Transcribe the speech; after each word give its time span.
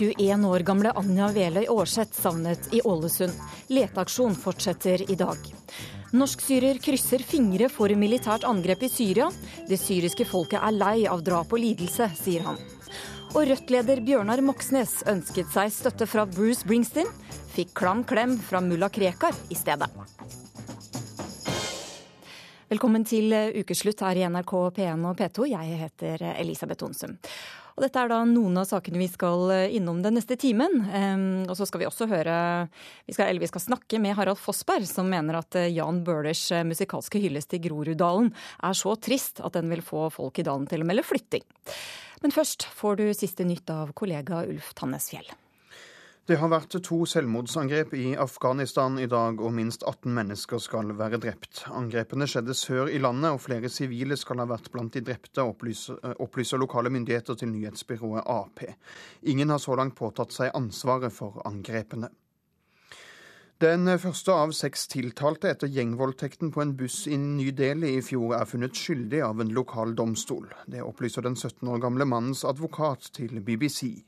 21 0.00 0.46
år 0.48 0.62
gamle 0.64 0.92
Anja 0.96 1.26
Veløy 1.34 1.66
Aarseth 1.68 2.16
savnet 2.16 2.70
i 2.72 2.80
Ålesund. 2.88 3.34
Leteaksjon 3.68 4.32
fortsetter 4.32 5.02
i 5.12 5.16
dag. 5.18 5.36
Norsk-syrer 6.16 6.80
krysser 6.80 7.20
fingre 7.20 7.68
for 7.68 7.92
militært 7.92 8.46
angrep 8.48 8.86
i 8.86 8.88
Syria. 8.88 9.28
Det 9.68 9.76
syriske 9.76 10.24
folket 10.24 10.62
er 10.62 10.72
lei 10.72 11.04
av 11.04 11.20
drap 11.26 11.52
og 11.52 11.60
lidelse, 11.60 12.08
sier 12.16 12.48
han. 12.48 12.56
Og 13.34 13.44
Rødt-leder 13.52 14.00
Bjørnar 14.06 14.40
Moxnes 14.42 15.02
ønsket 15.10 15.52
seg 15.52 15.68
støtte 15.74 16.08
fra 16.08 16.24
Bruce 16.24 16.64
Bringsteen. 16.64 17.12
Fikk 17.52 17.76
klam 17.76 18.00
klem 18.08 18.38
fra 18.40 18.64
mulla 18.64 18.88
Krekar 18.88 19.36
i 19.52 19.58
stedet. 19.58 19.92
Velkommen 22.70 23.04
til 23.04 23.34
ukeslutt 23.34 24.00
her 24.06 24.16
i 24.16 24.28
NRK 24.30 24.52
P1 24.76 25.08
og 25.10 25.16
P2. 25.18 25.48
Jeg 25.52 25.80
heter 25.84 26.30
Elisabeth 26.38 26.88
Onsum. 26.88 27.18
Og 27.80 27.86
dette 27.86 27.96
er 27.96 28.10
da 28.12 28.18
noen 28.28 28.60
av 28.60 28.66
sakene 28.68 29.00
vi 29.00 29.06
skal 29.08 29.46
eh, 29.54 29.74
innom 29.78 30.02
den 30.04 30.18
neste 30.18 30.36
timen. 30.36 30.82
og 31.48 31.54
så 31.56 31.64
skal 31.64 31.80
vi 31.80 31.86
også 31.88 32.10
høre 32.10 32.34
vi 33.06 33.14
skal, 33.16 33.30
Eller 33.30 33.40
vi 33.40 33.48
skal 33.48 33.64
snakke 33.64 33.96
med 33.96 34.18
Harald 34.18 34.36
Fossberg, 34.36 34.84
som 34.84 35.08
mener 35.08 35.38
at 35.40 35.56
eh, 35.56 35.70
Jan 35.72 36.02
Bøhlers 36.04 36.44
eh, 36.52 36.66
musikalske 36.68 37.22
hyllest 37.24 37.54
til 37.54 37.64
Groruddalen 37.64 38.34
er 38.60 38.76
så 38.76 38.92
trist 39.00 39.40
at 39.40 39.56
den 39.56 39.72
vil 39.72 39.80
få 39.80 40.10
folk 40.12 40.36
i 40.36 40.44
dalen 40.44 40.68
til 40.68 40.84
å 40.84 40.90
melde 40.92 41.08
flytting. 41.08 41.46
Men 42.20 42.36
først 42.36 42.68
får 42.68 43.00
du 43.00 43.06
siste 43.16 43.48
nytt 43.48 43.72
av 43.72 43.94
kollega 43.96 44.44
Ulf 44.44 44.74
Tannes 44.76 45.08
Fjell. 45.08 45.32
Det 46.30 46.36
har 46.38 46.46
vært 46.52 46.76
to 46.86 46.96
selvmordsangrep 47.10 47.90
i 47.98 48.12
Afghanistan 48.22 49.00
i 49.02 49.08
dag, 49.10 49.40
og 49.42 49.50
minst 49.50 49.82
18 49.82 50.12
mennesker 50.14 50.60
skal 50.62 50.92
være 50.94 51.18
drept. 51.18 51.64
Angrepene 51.74 52.28
skjedde 52.30 52.54
sør 52.54 52.86
i 52.86 53.00
landet, 53.02 53.32
og 53.34 53.42
flere 53.42 53.66
sivile 53.66 54.14
skal 54.14 54.38
ha 54.38 54.46
vært 54.52 54.68
blant 54.70 54.94
de 54.94 55.02
drepte, 55.08 55.42
opplyser, 55.42 55.98
opplyser 56.22 56.62
lokale 56.62 56.92
myndigheter 56.94 57.34
til 57.40 57.50
nyhetsbyrået 57.50 58.30
Ap. 58.30 58.62
Ingen 59.26 59.50
har 59.50 59.58
så 59.58 59.74
langt 59.74 59.98
påtatt 59.98 60.30
seg 60.36 60.54
ansvaret 60.54 61.10
for 61.10 61.42
angrepene. 61.50 62.12
Den 63.60 63.84
første 64.00 64.32
av 64.32 64.54
seks 64.56 64.86
tiltalte 64.88 65.50
etter 65.50 65.68
gjengvoldtekten 65.68 66.48
på 66.54 66.62
en 66.62 66.70
buss 66.78 67.02
i 67.12 67.18
Ny 67.20 67.50
Delhi 67.52 67.90
i 67.98 68.00
fjor 68.00 68.32
er 68.38 68.48
funnet 68.48 68.72
skyldig 68.72 69.20
av 69.26 69.42
en 69.44 69.52
lokal 69.52 69.92
domstol. 69.98 70.46
Det 70.64 70.80
opplyser 70.80 71.26
den 71.26 71.36
17 71.36 71.68
år 71.68 71.82
gamle 71.82 72.06
mannens 72.08 72.40
advokat 72.48 73.10
til 73.18 73.42
BBC. 73.44 74.06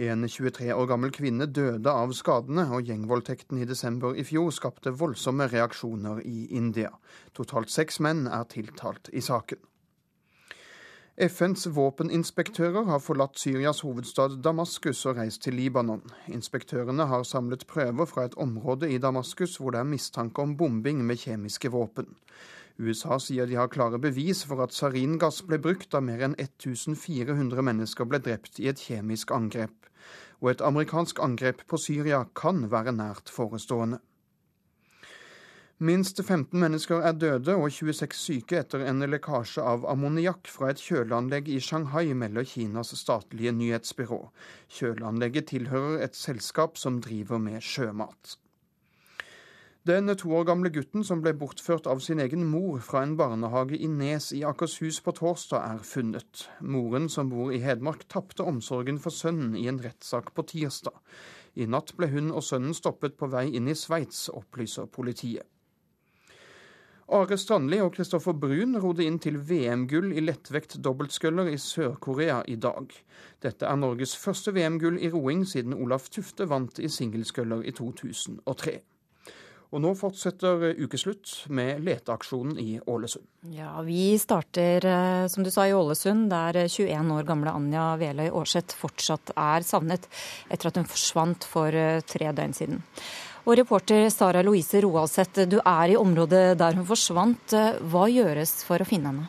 En 0.00 0.24
23 0.24 0.72
år 0.72 0.88
gammel 0.88 1.12
kvinne 1.12 1.44
døde 1.44 1.92
av 1.92 2.16
skadene, 2.16 2.64
og 2.72 2.88
gjengvoldtekten 2.88 3.60
i 3.60 3.68
desember 3.68 4.16
i 4.16 4.24
fjor 4.24 4.48
skapte 4.56 4.96
voldsomme 4.96 5.50
reaksjoner 5.52 6.24
i 6.24 6.46
India. 6.56 6.94
Totalt 7.36 7.68
seks 7.68 8.00
menn 8.00 8.24
er 8.24 8.48
tiltalt 8.48 9.12
i 9.12 9.20
saken. 9.20 9.60
FNs 11.16 11.62
våpeninspektører 11.72 12.90
har 12.90 13.00
forlatt 13.00 13.38
Syrias 13.40 13.78
hovedstad 13.80 14.34
Damaskus 14.44 14.98
og 15.08 15.16
reist 15.16 15.40
til 15.46 15.54
Libanon. 15.56 16.02
Inspektørene 16.28 17.06
har 17.08 17.22
samlet 17.24 17.62
prøver 17.70 18.04
fra 18.04 18.26
et 18.28 18.36
område 18.36 18.90
i 18.92 18.98
Damaskus 19.00 19.54
hvor 19.56 19.72
det 19.72 19.80
er 19.80 19.88
mistanke 19.88 20.44
om 20.44 20.52
bombing 20.60 21.00
med 21.08 21.16
kjemiske 21.22 21.70
våpen. 21.72 22.10
USA 22.76 23.16
sier 23.16 23.48
de 23.48 23.56
har 23.56 23.72
klare 23.72 23.96
bevis 23.96 24.44
for 24.44 24.60
at 24.60 24.76
saringass 24.76 25.40
ble 25.48 25.56
brukt 25.56 25.88
da 25.96 26.02
mer 26.04 26.20
enn 26.26 26.36
1400 26.36 27.64
mennesker 27.64 28.04
ble 28.04 28.20
drept 28.20 28.60
i 28.60 28.68
et 28.68 28.84
kjemisk 28.84 29.32
angrep. 29.32 29.88
Og 30.44 30.52
et 30.52 30.66
amerikansk 30.68 31.24
angrep 31.24 31.64
på 31.64 31.80
Syria 31.80 32.26
kan 32.36 32.66
være 32.68 32.92
nært 32.92 33.32
forestående. 33.32 34.02
Minst 35.78 36.22
15 36.24 36.56
mennesker 36.56 37.02
er 37.04 37.12
døde 37.20 37.52
og 37.52 37.66
26 37.68 38.14
syke 38.16 38.62
etter 38.62 38.80
en 38.88 39.04
lekkasje 39.12 39.60
av 39.60 39.82
ammoniakk 39.90 40.48
fra 40.48 40.70
et 40.72 40.80
kjøleanlegg 40.80 41.50
i 41.52 41.58
Shanghai, 41.60 42.14
melder 42.16 42.46
Kinas 42.48 42.94
statlige 42.96 43.52
nyhetsbyrå. 43.52 44.22
Kjøleanlegget 44.72 45.50
tilhører 45.50 45.98
et 46.06 46.14
selskap 46.16 46.80
som 46.80 46.96
driver 47.04 47.36
med 47.36 47.60
sjømat. 47.60 48.38
Den 49.84 50.08
to 50.16 50.32
år 50.32 50.46
gamle 50.48 50.70
gutten 50.72 51.04
som 51.04 51.20
ble 51.20 51.34
bortført 51.36 51.84
av 51.86 52.00
sin 52.00 52.24
egen 52.24 52.46
mor 52.48 52.80
fra 52.80 53.02
en 53.04 53.12
barnehage 53.20 53.76
i 53.76 53.86
Nes 53.86 54.30
i 54.32 54.40
Akershus 54.48 55.02
på 55.04 55.12
torsdag, 55.18 55.60
er 55.60 55.84
funnet. 55.84 56.46
Moren, 56.64 57.10
som 57.12 57.28
bor 57.28 57.52
i 57.52 57.60
Hedmark, 57.60 58.06
tapte 58.08 58.48
omsorgen 58.48 58.96
for 58.96 59.12
sønnen 59.12 59.52
i 59.60 59.66
en 59.68 59.82
rettssak 59.84 60.32
på 60.32 60.46
tirsdag. 60.54 60.96
I 61.52 61.68
natt 61.68 61.92
ble 62.00 62.08
hun 62.16 62.32
og 62.32 62.48
sønnen 62.48 62.72
stoppet 62.72 63.20
på 63.20 63.28
vei 63.28 63.50
inn 63.52 63.68
i 63.68 63.76
Sveits, 63.76 64.30
opplyser 64.32 64.88
politiet. 64.88 65.44
Are 67.06 67.36
Strandli 67.38 67.78
og 67.78 67.92
Kristoffer 67.94 68.34
Brun 68.34 68.74
rodde 68.82 69.04
inn 69.06 69.20
til 69.22 69.36
VM-gull 69.38 70.08
i 70.10 70.24
lettvekt 70.24 70.80
dobbeltsculler 70.82 71.52
i 71.52 71.58
Sør-Korea 71.62 72.40
i 72.50 72.56
dag. 72.58 72.90
Dette 73.44 73.68
er 73.68 73.78
Norges 73.78 74.16
første 74.18 74.50
VM-gull 74.56 74.98
i 74.98 75.10
roing 75.12 75.44
siden 75.46 75.76
Olaf 75.76 76.08
Tufte 76.10 76.48
vant 76.50 76.80
i 76.82 76.90
singlesculler 76.90 77.62
i 77.62 77.74
2003. 77.78 78.80
Og 79.70 79.82
nå 79.82 79.92
fortsetter 79.98 80.64
ukeslutt 80.82 81.30
med 81.54 81.84
leteaksjonen 81.86 82.58
i 82.58 82.80
Ålesund. 82.90 83.26
Ja, 83.54 83.76
Vi 83.82 84.18
starter, 84.18 84.86
eh, 84.86 85.28
som 85.28 85.44
du 85.44 85.50
sa, 85.50 85.66
i 85.66 85.74
Ålesund, 85.74 86.30
der 86.30 86.66
21 86.66 87.12
år 87.12 87.22
gamle 87.22 87.54
Anja 87.54 87.96
Veløy 87.96 88.30
Aarseth 88.30 88.74
fortsatt 88.74 89.30
er 89.36 89.62
savnet 89.62 90.06
etter 90.50 90.68
at 90.68 90.76
hun 90.76 90.90
forsvant 90.90 91.44
for 91.44 91.68
eh, 91.68 92.00
tre 92.00 92.32
døgn 92.32 92.54
siden. 92.54 92.82
Og 93.46 93.54
reporter 93.54 94.08
Sara 94.10 94.40
Louise 94.42 94.80
Roaseth, 94.82 95.44
du 95.46 95.60
er 95.62 95.92
i 95.92 95.96
området 95.96 96.56
der 96.58 96.74
hun 96.74 96.86
forsvant. 96.88 97.54
Hva 97.86 98.08
gjøres 98.10 98.58
for 98.66 98.82
å 98.82 98.86
finne 98.88 99.12
henne? 99.12 99.28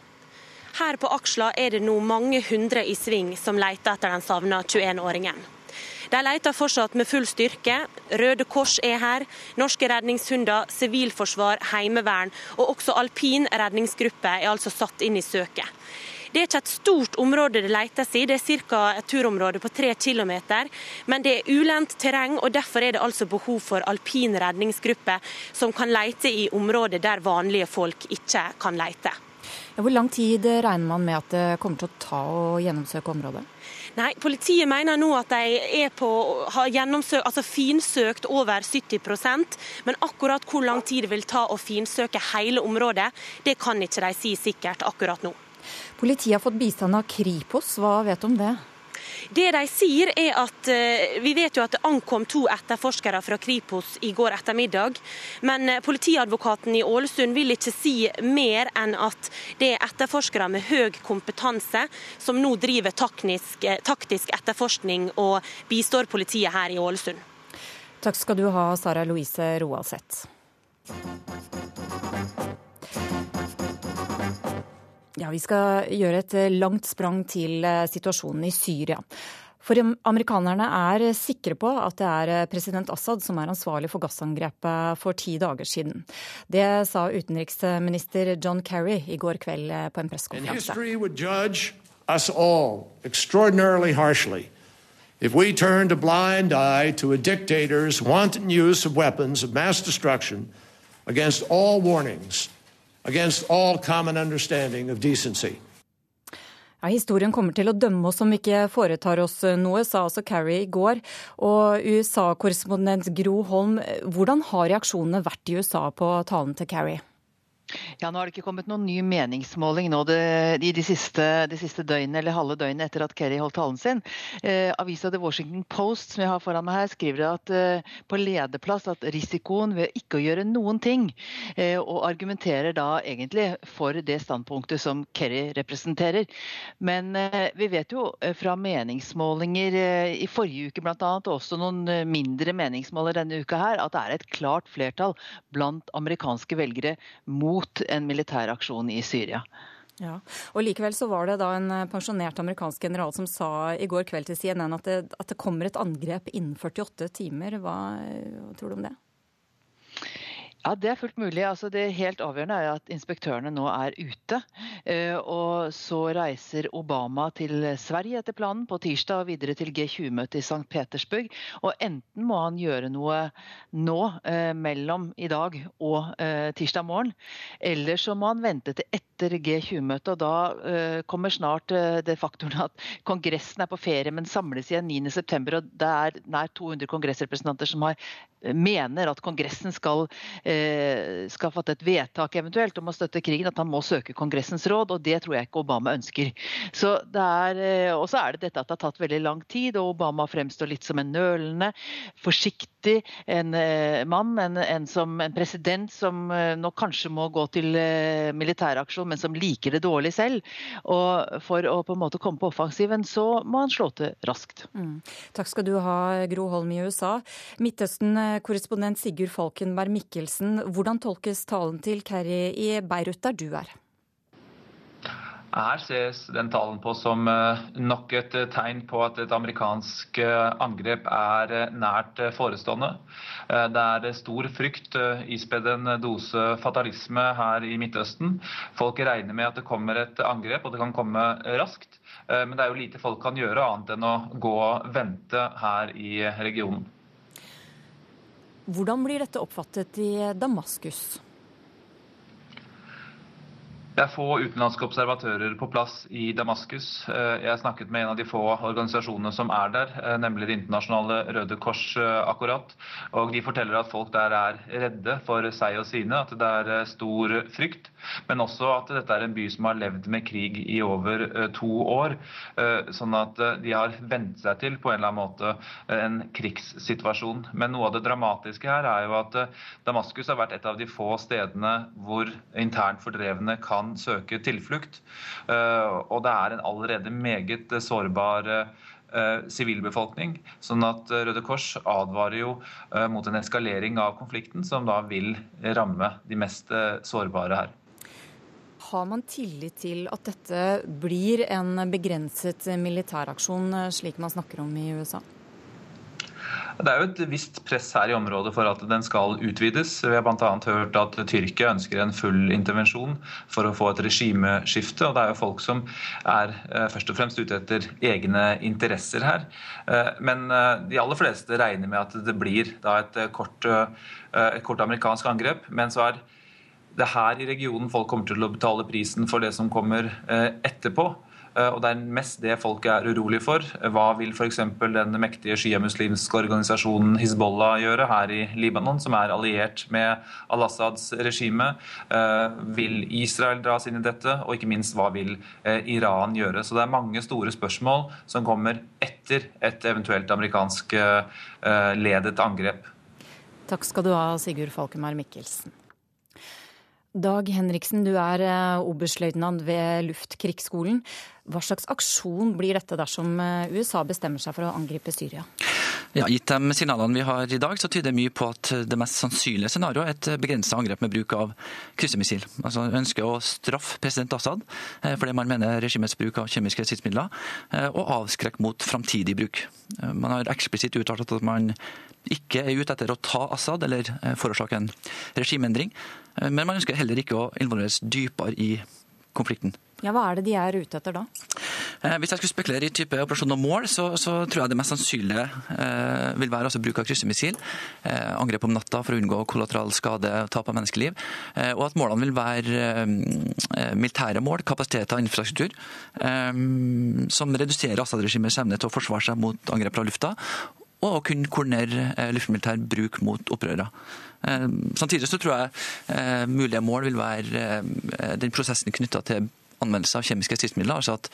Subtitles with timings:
[0.77, 4.63] Her på Aksla er det nå mange hundre i sving som leter etter den savna
[4.65, 5.37] 21-åringen.
[6.09, 7.77] De leter fortsatt med full styrke.
[8.17, 9.25] Røde Kors er her,
[9.59, 15.67] norske redningshunder, sivilforsvar, heimevern og også alpin redningsgruppe er altså satt inn i søket.
[16.37, 18.79] Det er ikke et stort område det letes i, det er ca.
[18.99, 20.35] et turområde på tre km.
[21.09, 25.15] Men det er ulendt terreng, og derfor er det altså behov for alpin redningsgruppe
[25.49, 29.15] som kan lete i områder der vanlige folk ikke kan lete.
[29.81, 33.41] Hvor lang tid regner man med at det kommer til å ta å gjennomsøke området?
[33.97, 36.11] Nei, Politiet mener nå at de på,
[36.53, 39.57] har altså finsøkt over 70%
[39.89, 43.09] men akkurat hvor lang tid det vil ta å finsøke hele området,
[43.41, 45.33] det kan ikke de si sikkert akkurat nå.
[45.99, 48.55] Politiet har fått bistand av Kripos, hva vet du om det?
[49.29, 53.37] Det de sier er at eh, Vi vet jo at det ankom to etterforskere fra
[53.41, 54.99] Kripos i går ettermiddag.
[55.47, 60.65] Men eh, politiadvokaten i Ålesund vil ikke si mer enn at det er etterforskere med
[60.69, 61.87] høy kompetanse
[62.17, 67.19] som nå driver taktisk, eh, taktisk etterforskning og bistår politiet her i Ålesund.
[68.01, 70.27] Takk skal du ha, Sara Louise Roaldseth.
[75.17, 78.99] Ja, Vi skal gjøre et eh, langt sprang til eh, situasjonen i Syria.
[79.67, 79.75] For
[80.07, 85.01] amerikanerne er sikre på at det er eh, president Assad som er ansvarlig for gassangrepet
[85.01, 86.05] for ti dager siden.
[86.45, 90.77] Det sa utenriksminister John Kerry i går kveld på en pressekonferanse.
[95.19, 99.81] If we turned a blind eye to a dictator's wanton use of weapons of mass
[99.81, 100.53] destruction
[101.07, 102.49] against all warnings
[103.07, 105.55] against all common understanding of decency.
[106.77, 110.21] Ja, historien kommer til å dømme oss om vi ikke foretar oss noe, sa altså
[110.21, 111.01] Kerry i går.
[111.41, 116.99] Og USA-korrespondent Gro Holm, hvordan har reaksjonene vært i USA på talen til Kerry?
[117.99, 120.19] Ja, Nå har det ikke kommet noen ny meningsmåling nå det,
[120.63, 124.01] de, de, siste, de siste døgnene eller halve døgnet etter at Kerry holdt talen sin.
[124.43, 128.19] Eh, avisa The Washington Post som jeg har foran meg her, skriver at eh, på
[128.21, 131.09] lederplass at risikoen ved ikke å gjøre noen ting,
[131.57, 136.29] eh, og argumenterer da egentlig for det standpunktet som Kerry representerer.
[136.79, 141.59] Men eh, vi vet jo eh, fra meningsmålinger eh, i forrige uke bl.a., og også
[141.59, 145.17] noen mindre meningsmåler denne uka her, at det er et klart flertall
[145.55, 149.41] blant amerikanske velgere mot mot en militæraksjon i Syria.
[149.97, 150.19] Ja,
[150.53, 154.05] og Likevel så var det da en eh, pensjonert amerikansk general som sa i går
[154.09, 157.57] kveld til CNN at det, at det kommer et angrep innen 48 timer.
[157.63, 158.93] Hva, hva tror du om det?
[160.65, 161.43] Ja, Det er fullt mulig.
[161.45, 164.39] Altså, det helt avgjørende er at inspektørene nå er ute.
[164.85, 170.41] Eh, og Så reiser Obama til Sverige etter planen på tirsdag og videre til G20-møtet
[170.41, 170.65] i St.
[170.69, 171.29] Petersburg.
[171.61, 173.29] Og Enten må han gjøre noe
[173.71, 177.13] nå eh, mellom i dag og eh, tirsdag morgen,
[177.61, 180.15] eller så må han vente til etter G20-møtet.
[180.15, 181.71] og Da kommer snart
[182.05, 185.57] det faktoren at Kongressen er på ferie, men samles igjen 9.9.
[185.57, 187.97] og Det er nær 200 kongressrepresentanter som har
[188.53, 190.05] mener at Kongressen skal,
[191.31, 194.93] skal, fatte et vedtak eventuelt om å støtte krigen, at han må søke Kongressens råd.
[194.95, 196.31] og Det tror jeg ikke Obama ønsker.
[196.75, 197.27] Så det
[197.63, 200.27] eh, Og så er det dette at det har tatt veldig lang tid, og Obama
[200.29, 201.71] fremstår litt som en nølende,
[202.23, 204.37] forsiktig en eh, mann.
[204.41, 207.75] En, en, som, en president som nå kanskje må gå til
[208.37, 210.55] militæraksjon, men som liker det dårlig selv.
[210.85, 214.65] Og For å på en måte komme på offensiven, så må han slå til raskt.
[214.77, 214.99] Mm.
[215.37, 217.17] Takk skal du ha, Gro Holm i USA.
[217.63, 223.75] Midtøsten korrespondent Sigurd Falkenberg Mikkelsen, hvordan tolkes talen til Kerry i Beirut, der du er?
[225.57, 230.19] Her ses den talen på som eh, nok et eh, tegn på at et amerikansk
[230.21, 232.91] eh, angrep er nært forestående.
[233.47, 234.97] Det er stor frykt,
[235.31, 238.35] ispedd en dose fatalisme her i Midtøsten.
[238.77, 241.23] Folk regner med at det kommer et angrep, og det kan komme
[241.61, 242.01] raskt.
[242.27, 245.95] Men det er jo lite folk kan gjøre annet enn å gå og vente her
[245.95, 246.83] i regionen.
[248.67, 251.21] Hvordan blir dette oppfattet i Damaskus?
[253.97, 256.85] Det er få utenlandske observatører på plass i Damaskus.
[257.09, 260.45] Eh, jeg har snakket med en av de få organisasjonene som er der, eh, nemlig
[260.45, 262.75] Det internasjonale Røde Kors eh, akkurat.
[263.17, 266.85] Og de forteller at folk der er redde for seg og sine, at det er
[266.85, 267.89] stor frykt.
[268.29, 271.71] Men også at dette er en by som har levd med krig i over to
[271.81, 272.13] år.
[272.93, 275.55] Sånn at de har vent seg til på en eller annen måte
[275.89, 277.47] en krigssituasjon.
[277.53, 279.39] Men noe av det dramatiske her er jo at
[279.89, 285.01] Damaskus har vært et av de få stedene hvor internt fordrevne kan kan søke tilflukt.
[285.47, 290.37] Eh, og det er en allerede meget sårbar eh, sivilbefolkning.
[290.59, 292.53] Sånn at Røde Kors advarer jo
[292.91, 296.73] eh, mot en eskalering av konflikten, som da vil ramme de mest
[297.07, 297.75] sårbare her.
[298.87, 304.93] Har man tillit til at dette blir en begrenset militæraksjon, slik man snakker om i
[304.95, 305.19] USA?
[306.77, 309.95] Det er jo et visst press her i området for at den skal utvides.
[310.05, 310.49] Vi har bl.a.
[310.67, 313.15] hørt at Tyrkia ønsker en full intervensjon
[313.49, 315.07] for å få et regimeskifte.
[315.07, 315.81] og Det er jo folk som
[316.21, 319.47] er eh, først og fremst ute etter egne interesser her.
[319.89, 324.83] Eh, men eh, de aller fleste regner med at det blir et kort, et kort
[324.85, 325.65] amerikansk angrep.
[325.73, 326.21] Men så er
[326.97, 331.09] det her i regionen folk kommer til å betale prisen for det som kommer etterpå.
[331.57, 333.65] Eh, og Det er mest det folk er urolig for.
[333.93, 334.59] Hva vil f.eks.
[334.81, 340.21] den mektige sjiamuslimske organisasjonen Hizbollah gjøre her i Libanon, som er alliert med
[340.53, 341.73] al-Assads regime?
[342.13, 344.39] Eh, vil Israel dras inn i dette?
[344.45, 346.63] Og ikke minst, hva vil eh, Iran gjøre?
[346.63, 350.93] Så det er mange store spørsmål som kommer etter et eventuelt amerikansk
[351.97, 352.85] ledet angrep.
[353.67, 355.73] Takk skal du ha, Sigurd Falkemar Mikkelsen.
[357.17, 358.43] Dag Henriksen, du er
[358.85, 361.01] oberstløytnant ved Luftkrigsskolen.
[361.47, 365.45] Hva slags aksjon blir dette dersom eh, USA bestemmer seg for å angripe Syria?
[366.17, 369.19] Ja, Gitt de signalene vi har i dag, så tyder mye på at det mest
[369.21, 371.53] sannsynlige scenarioet er et begrenset angrep med bruk av
[371.99, 372.43] kryssemissil.
[372.63, 374.63] Altså ønsker å straffe president Assad
[375.03, 377.31] for det man mener regimets bruk av kjemiske stridsmidler,
[377.75, 379.63] eh, og avskrekke mot framtidig bruk.
[380.03, 381.71] Man har eksplisitt uttalt at man
[382.33, 384.91] ikke er ute etter å ta Assad eller forårsake en
[385.37, 385.93] regimeendring,
[386.43, 388.73] men man ønsker heller ikke å involveres dypere i
[389.37, 389.77] konflikten.
[390.05, 391.23] Ja, Hva er det de er ute etter da?
[392.05, 394.77] Eh, hvis jeg skulle spekulere i type operasjon og mål, så, så, tror jeg det
[394.77, 397.57] mest sannsynlige eh, vil være altså bruk av kryssemissil.
[398.05, 401.17] Eh, angrep om natta for å unngå kollateral skade tap av menneskeliv.
[401.57, 405.73] Eh, og at målene vil være eh, militære mål, kapasiteter og infrastruktur,
[407.33, 410.31] som reduserer Assad-regimets evne til å forsvare seg mot angrep fra lufta
[411.05, 413.85] og å kunne koordinere luftmilitær bruk mot opprørere.
[414.97, 417.67] Samtidig så tror jeg mulige mål vil være
[418.41, 419.49] den prosessen knytta til
[419.83, 420.95] anvendelse av kjemiske stridsmidler.
[420.97, 421.29] Altså at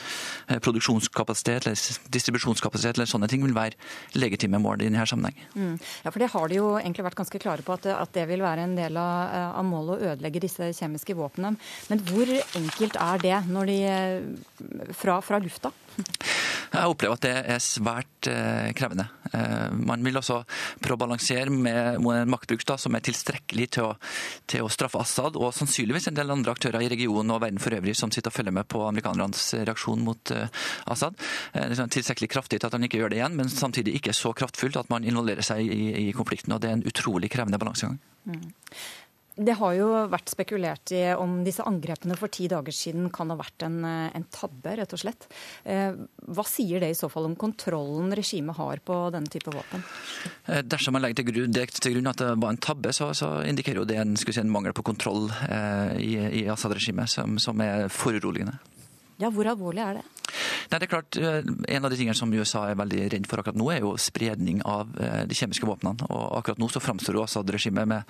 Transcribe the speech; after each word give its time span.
eh, 0.47 0.59
produksjonskapasitet 0.63 1.67
eller 1.69 1.99
distribusjonskapasitet 2.13 2.99
eller 2.99 3.09
sånne 3.09 3.29
ting 3.31 3.43
vil 3.45 3.55
være 3.55 3.77
legitime 4.19 4.61
mål 4.63 4.83
i 4.83 4.89
denne 4.89 5.07
sammenheng. 5.09 5.37
Mm. 5.55 5.77
Ja, 6.03 6.11
for 6.11 6.23
det 6.23 6.31
har 6.33 6.49
de 6.51 6.59
jo 6.59 6.69
egentlig 6.79 7.07
vært 7.07 7.19
ganske 7.19 7.41
klare 7.43 7.65
på 7.65 7.77
at, 7.77 7.87
at 7.93 8.15
det 8.15 8.27
vil 8.31 8.43
være 8.45 8.67
en 8.67 8.75
del 8.79 8.99
av, 8.99 9.15
eh, 9.29 9.49
av, 9.59 9.67
målet 9.67 9.95
å 9.95 10.13
ødelegge 10.13 10.43
disse 10.43 10.71
kjemiske 10.75 11.15
våpnene. 11.17 11.55
Men 11.91 12.03
hvor 12.09 12.33
enkelt 12.59 12.99
er 12.99 13.23
det 13.23 13.39
de 13.53 13.79
eh, 13.87 14.91
fra, 14.97 15.19
fra 15.23 15.39
lufta? 15.43 15.71
Jeg 16.73 16.89
opplever 16.89 17.17
at 17.19 17.25
det 17.25 17.33
er 17.53 17.61
svært 17.61 18.29
eh, 18.31 18.71
krevende. 18.77 19.05
Eh, 19.29 19.75
man 19.77 20.01
vil 20.05 20.17
også 20.17 20.39
prøve 20.81 20.97
å 20.97 21.01
balansere 21.03 21.53
med 21.53 21.99
en 22.01 22.31
maktbruk 22.31 22.65
som 22.65 22.97
er 22.97 23.03
tilstrekkelig 23.05 23.67
til 23.77 23.91
å, 23.91 23.93
til 24.49 24.65
å, 24.65 24.71
straffe 24.73 25.01
Assad, 25.03 25.37
og 25.37 25.53
sannsynligvis 25.53 26.09
en 26.09 26.17
del 26.17 26.33
andre 26.33 26.55
aktører 26.55 26.81
i 26.81 26.89
regionen 26.91 27.35
og 27.35 27.43
verden 27.43 27.61
for 27.61 27.77
øvrig 27.77 27.95
som 27.99 28.11
sitter 28.13 28.33
og 28.33 28.37
følger 28.39 28.57
med 28.57 28.69
på 28.71 28.81
amerikanernes 28.87 29.51
reaksjon 29.61 30.01
mot 30.05 30.33
Assad. 30.33 31.03
Assad. 31.03 31.19
er 31.53 31.93
tilstrekkelig 31.93 32.29
kraftig 32.31 32.59
til 32.59 32.69
at 32.69 32.75
han 32.77 32.87
ikke 32.87 33.01
gjør 33.01 33.13
det 33.13 33.19
igjen, 33.19 33.37
men 33.37 33.51
samtidig 33.51 33.97
ikke 33.99 34.15
så 34.15 34.33
kraftfullt 34.37 34.79
at 34.79 34.91
man 34.93 35.05
involverer 35.07 35.45
seg 35.45 35.65
i, 35.65 36.07
i 36.07 36.11
konflikten. 36.15 36.55
og 36.55 36.61
Det 36.63 36.69
er 36.69 36.77
en 36.79 36.87
utrolig 36.89 37.31
krevende 37.33 37.59
balansegang. 37.61 37.99
Mm. 38.25 38.51
Det 39.35 39.55
har 39.57 39.73
jo 39.73 39.87
vært 40.11 40.29
spekulert 40.29 40.91
i 40.93 41.01
om 41.17 41.39
disse 41.45 41.63
angrepene 41.65 42.17
for 42.19 42.29
ti 42.33 42.45
dager 42.51 42.75
siden 42.75 43.07
kan 43.13 43.31
ha 43.33 43.37
vært 43.39 43.65
en, 43.65 43.79
eh, 43.85 44.11
en 44.13 44.25
tabbe, 44.29 44.75
rett 44.77 44.93
og 44.93 45.01
slett. 45.01 45.25
Eh, 45.65 45.95
hva 46.29 46.45
sier 46.45 46.83
det 46.83 46.91
i 46.93 46.97
så 46.97 47.09
fall 47.09 47.25
om 47.25 47.35
kontrollen 47.35 48.13
regimet 48.13 48.55
har 48.55 48.77
på 48.85 48.99
denne 49.11 49.31
type 49.33 49.49
våpen? 49.49 49.83
Eh, 50.45 50.61
dersom 50.61 50.93
man 50.93 51.01
legger 51.01 51.23
til 51.23 51.31
grunn, 51.31 51.53
til 51.53 51.95
grunn 51.95 52.11
at 52.13 52.21
det 52.21 52.29
var 52.37 52.53
en 52.53 52.61
tabbe, 52.61 52.93
så, 52.93 53.09
så 53.17 53.41
indikerer 53.41 53.81
jo 53.81 53.89
det 53.89 53.97
en, 53.97 54.15
si, 54.15 54.29
en, 54.37 54.53
mangel 54.53 54.73
på 54.73 54.85
kontroll 54.85 55.31
i, 55.97 56.13
i 56.13 56.45
Assad-regimet 56.51 57.09
som, 57.09 57.39
som 57.41 57.59
er 57.61 57.87
foruroligende. 57.89 58.59
Ja, 59.17 59.31
Hvor 59.33 59.49
alvorlig 59.49 59.81
er 59.81 60.01
det? 60.01 60.22
Nei, 60.71 60.79
det 60.79 60.87
er 60.87 60.91
klart, 60.91 61.17
eh, 61.17 61.41
En 61.75 61.85
av 61.85 61.91
de 61.91 61.97
tingene 61.97 62.15
som 62.15 62.33
USA 62.33 62.69
er 62.69 62.79
veldig 62.79 63.11
redd 63.13 63.27
for 63.27 63.41
akkurat 63.41 63.57
nå, 63.59 63.69
er 63.71 63.83
jo 63.83 63.95
spredning 63.97 64.61
av 64.65 64.93
eh, 64.99 65.23
de 65.29 65.35
kjemiske 65.37 65.67
våpnene. 65.67 66.07
Og 66.09 66.37
akkurat 66.39 66.61
nå 66.61 66.69
så 66.71 66.81
framstår 66.83 67.19
Assad-regimet 67.23 67.87
med 67.87 68.03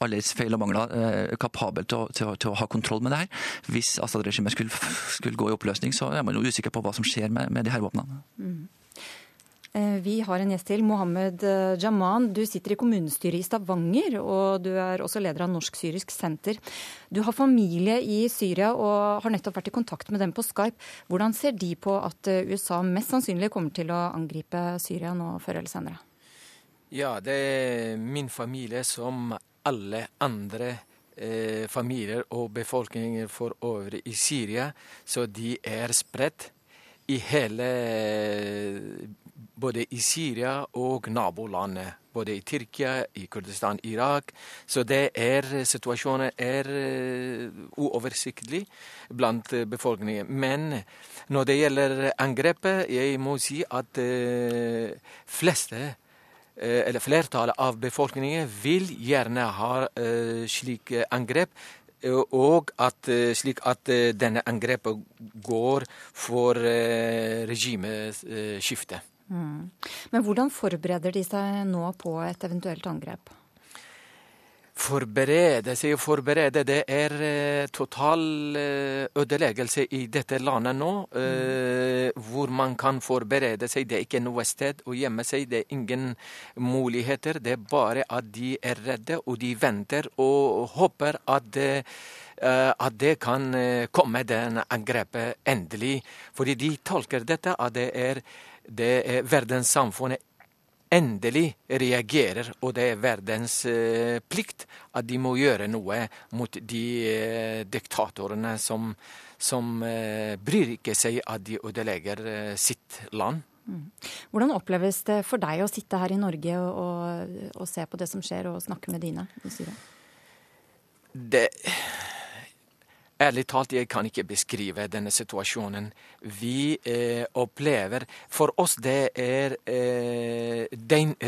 alle 0.00 0.20
feil 0.22 0.54
og 0.54 0.62
mangler 0.62 0.94
eh, 0.96 1.36
kapabel 1.40 1.86
til 1.88 2.06
å, 2.06 2.08
til, 2.12 2.32
å, 2.32 2.36
til 2.36 2.52
å, 2.52 2.56
ha 2.60 2.66
kontroll 2.70 3.02
med 3.04 3.14
det 3.14 3.24
her. 3.24 3.44
Hvis 3.72 3.96
Assad-regimet 4.02 4.54
skulle, 4.54 4.70
skulle, 5.18 5.36
gå 5.36 5.50
i 5.50 5.56
oppløsning, 5.56 5.94
så 5.96 6.10
er 6.14 6.24
man 6.26 6.36
jo 6.36 6.44
usikker 6.46 6.74
på 6.74 6.82
hva 6.84 6.94
som 6.96 7.06
skjer 7.06 7.32
med, 7.32 7.52
med 7.52 7.66
de 7.66 7.74
her 7.74 7.84
våpnene. 7.84 8.22
Mm. 8.40 8.66
Eh, 9.76 9.98
vi 10.00 10.20
har 10.24 10.40
en 10.40 10.52
gjest 10.54 10.70
til. 10.70 10.80
Mohammed 10.86 11.42
eh, 11.44 11.74
Jaman, 11.82 12.30
du 12.32 12.40
sitter 12.48 12.72
i 12.72 12.78
kommunestyret 12.80 13.42
i 13.42 13.44
Stavanger, 13.44 14.14
og 14.22 14.62
du 14.64 14.70
er 14.72 15.02
også 15.04 15.20
leder 15.20 15.44
av 15.44 15.50
Norsk-syrisk 15.52 16.14
senter. 16.14 16.56
Du 17.12 17.20
har 17.26 17.36
familie 17.36 17.98
i 18.00 18.22
Syria 18.32 18.70
og 18.72 19.20
har 19.24 19.34
nettopp 19.34 19.58
vært 19.58 19.68
i 19.68 19.74
kontakt 19.74 20.12
med 20.14 20.22
dem 20.24 20.32
på 20.32 20.44
Skype. 20.46 20.80
Hvordan 21.12 21.36
ser 21.36 21.58
de 21.60 21.74
på 21.76 21.98
at 22.00 22.30
eh, 22.32 22.48
USA 22.48 22.80
mest 22.86 23.12
sannsynlig 23.12 23.50
kommer 23.52 23.74
til 23.76 23.92
å 23.92 24.00
angripe 24.16 24.78
Syria 24.80 25.12
nå 25.18 25.34
før 25.44 25.60
eller 25.60 25.72
senere? 25.74 26.00
Ja, 26.96 27.18
det 27.20 27.36
er 27.36 28.00
min 28.00 28.32
familie 28.32 28.80
som 28.86 29.34
alle 29.66 30.06
andre 30.24 30.70
eh, 31.18 31.68
familier 31.68 32.24
og 32.30 32.48
befolkninger 32.56 33.28
for 33.28 33.58
øvrig 33.60 34.00
i 34.08 34.16
Syria. 34.16 34.70
Så 35.04 35.28
de 35.28 35.58
er 35.60 35.92
spredt 35.92 36.48
i 37.12 37.20
hele 37.28 37.70
både 39.36 39.86
i 39.90 40.00
Syria 40.00 40.64
og 40.76 41.08
nabolandet. 41.12 41.94
Både 42.16 42.32
i 42.32 42.40
Tyrkia, 42.40 43.04
i 43.14 43.26
Kurdistan, 43.28 43.78
Irak. 43.84 44.32
Så 44.66 44.82
det 44.88 45.10
er, 45.14 45.64
situasjonen 45.68 46.30
er 46.38 46.64
uh, 46.64 47.50
uoversiktlig 47.76 48.62
blant 49.12 49.52
befolkningen. 49.68 50.26
Men 50.32 50.82
når 51.28 51.44
det 51.44 51.56
gjelder 51.58 52.12
angrepet, 52.18 52.86
jeg 52.88 53.20
må 53.20 53.36
si 53.36 53.60
at 53.68 54.00
uh, 54.00 54.90
fleste 55.26 55.94
eller 56.56 57.02
flertallet 57.04 57.52
av 57.60 57.76
befolkningen 57.76 58.48
vil 58.62 58.88
gjerne 59.04 59.42
ha 59.58 59.86
slik 60.48 60.88
angrep. 61.12 61.50
Og 62.32 62.72
at, 62.80 63.10
slik 63.36 63.60
at 63.68 63.84
denne 64.16 64.40
angrepet 64.48 64.96
går 65.44 65.84
for 66.16 66.56
regimeskifte. 67.52 69.02
Mm. 69.26 69.70
Men 70.12 70.22
hvordan 70.22 70.52
forbereder 70.54 71.14
de 71.14 71.24
seg 71.26 71.64
nå 71.66 71.88
på 71.98 72.18
et 72.26 72.46
eventuelt 72.46 72.86
angrep? 72.86 73.32
Forberede 74.76 75.72
seg 75.72 75.94
og 75.94 76.00
forberede, 76.02 76.60
det 76.68 76.82
er 76.92 77.12
uh, 77.16 77.68
total 77.72 78.20
uh, 78.52 79.22
ødeleggelse 79.22 79.86
i 79.96 80.02
dette 80.12 80.36
landet 80.36 80.76
nå. 80.76 80.90
Mm. 81.16 82.20
Hvor 82.28 82.52
man 82.52 82.76
kan 82.76 83.00
forberede 83.00 83.70
seg. 83.72 83.88
Det 83.88 83.96
er 83.96 84.04
ikke 84.04 84.20
noe 84.20 84.44
sted 84.44 84.84
å 84.84 84.94
gjemme 84.94 85.24
seg. 85.24 85.48
Det 85.48 85.62
er 85.62 85.74
ingen 85.74 86.10
muligheter. 86.60 87.40
Det 87.40 87.56
er 87.56 87.64
bare 87.72 88.04
at 88.04 88.28
de 88.32 88.52
er 88.62 88.78
redde, 88.84 89.18
og 89.24 89.40
de 89.40 89.54
venter 89.58 90.10
og 90.20 90.68
håper 90.76 91.22
at 91.24 91.60
at 92.36 92.92
det 93.00 93.14
kan 93.16 93.46
komme 93.96 94.20
den 94.28 94.58
angrepet 94.60 95.38
endelig. 95.48 96.02
Fordi 96.36 96.52
de 96.60 96.68
tolker 96.84 97.24
dette 97.24 97.54
at 97.56 97.72
det 97.72 97.86
er 97.96 98.20
det 98.68 98.94
er 99.06 99.26
verdenssamfunnet 99.28 100.22
endelig 100.92 101.50
reagerer, 101.66 102.52
og 102.62 102.74
det 102.76 102.90
er 102.92 103.00
verdens 103.02 103.58
eh, 103.66 104.20
plikt 104.22 104.66
at 104.96 105.06
de 105.08 105.18
må 105.18 105.34
gjøre 105.38 105.66
noe 105.70 106.04
mot 106.38 106.58
de 106.62 106.84
eh, 107.10 107.62
diktatorene 107.66 108.54
som, 108.62 108.92
som 109.38 109.82
eh, 109.86 110.36
bryr 110.38 110.76
ikke 110.76 110.94
seg 110.94 111.18
at 111.26 111.42
de 111.46 111.58
ødelegger 111.58 112.22
sitt 112.60 113.02
land. 113.18 113.42
Mm. 113.66 113.88
Hvordan 114.30 114.54
oppleves 114.54 115.02
det 115.08 115.20
for 115.26 115.42
deg 115.42 115.64
å 115.64 115.70
sitte 115.70 115.98
her 115.98 116.14
i 116.14 116.20
Norge 116.22 116.54
og, 116.60 116.78
og, 116.78 117.36
og 117.58 117.66
se 117.66 117.82
på 117.82 117.98
det 117.98 118.06
som 118.10 118.22
skjer, 118.22 118.52
og 118.52 118.62
snakke 118.62 118.94
med 118.94 119.02
dine? 119.02 119.26
Det 121.16 121.48
Ærlig 123.16 123.46
talt, 123.48 123.72
jeg 123.72 123.88
kan 123.88 124.04
ikke 124.04 124.26
beskrive 124.28 124.84
denne 124.92 125.08
situasjonen. 125.08 125.86
Vi 126.36 126.76
eh, 126.84 127.22
opplever 127.40 128.04
For 128.28 128.52
oss 128.60 128.74
det 128.82 129.14
er 129.16 129.54
eh, 129.64 130.66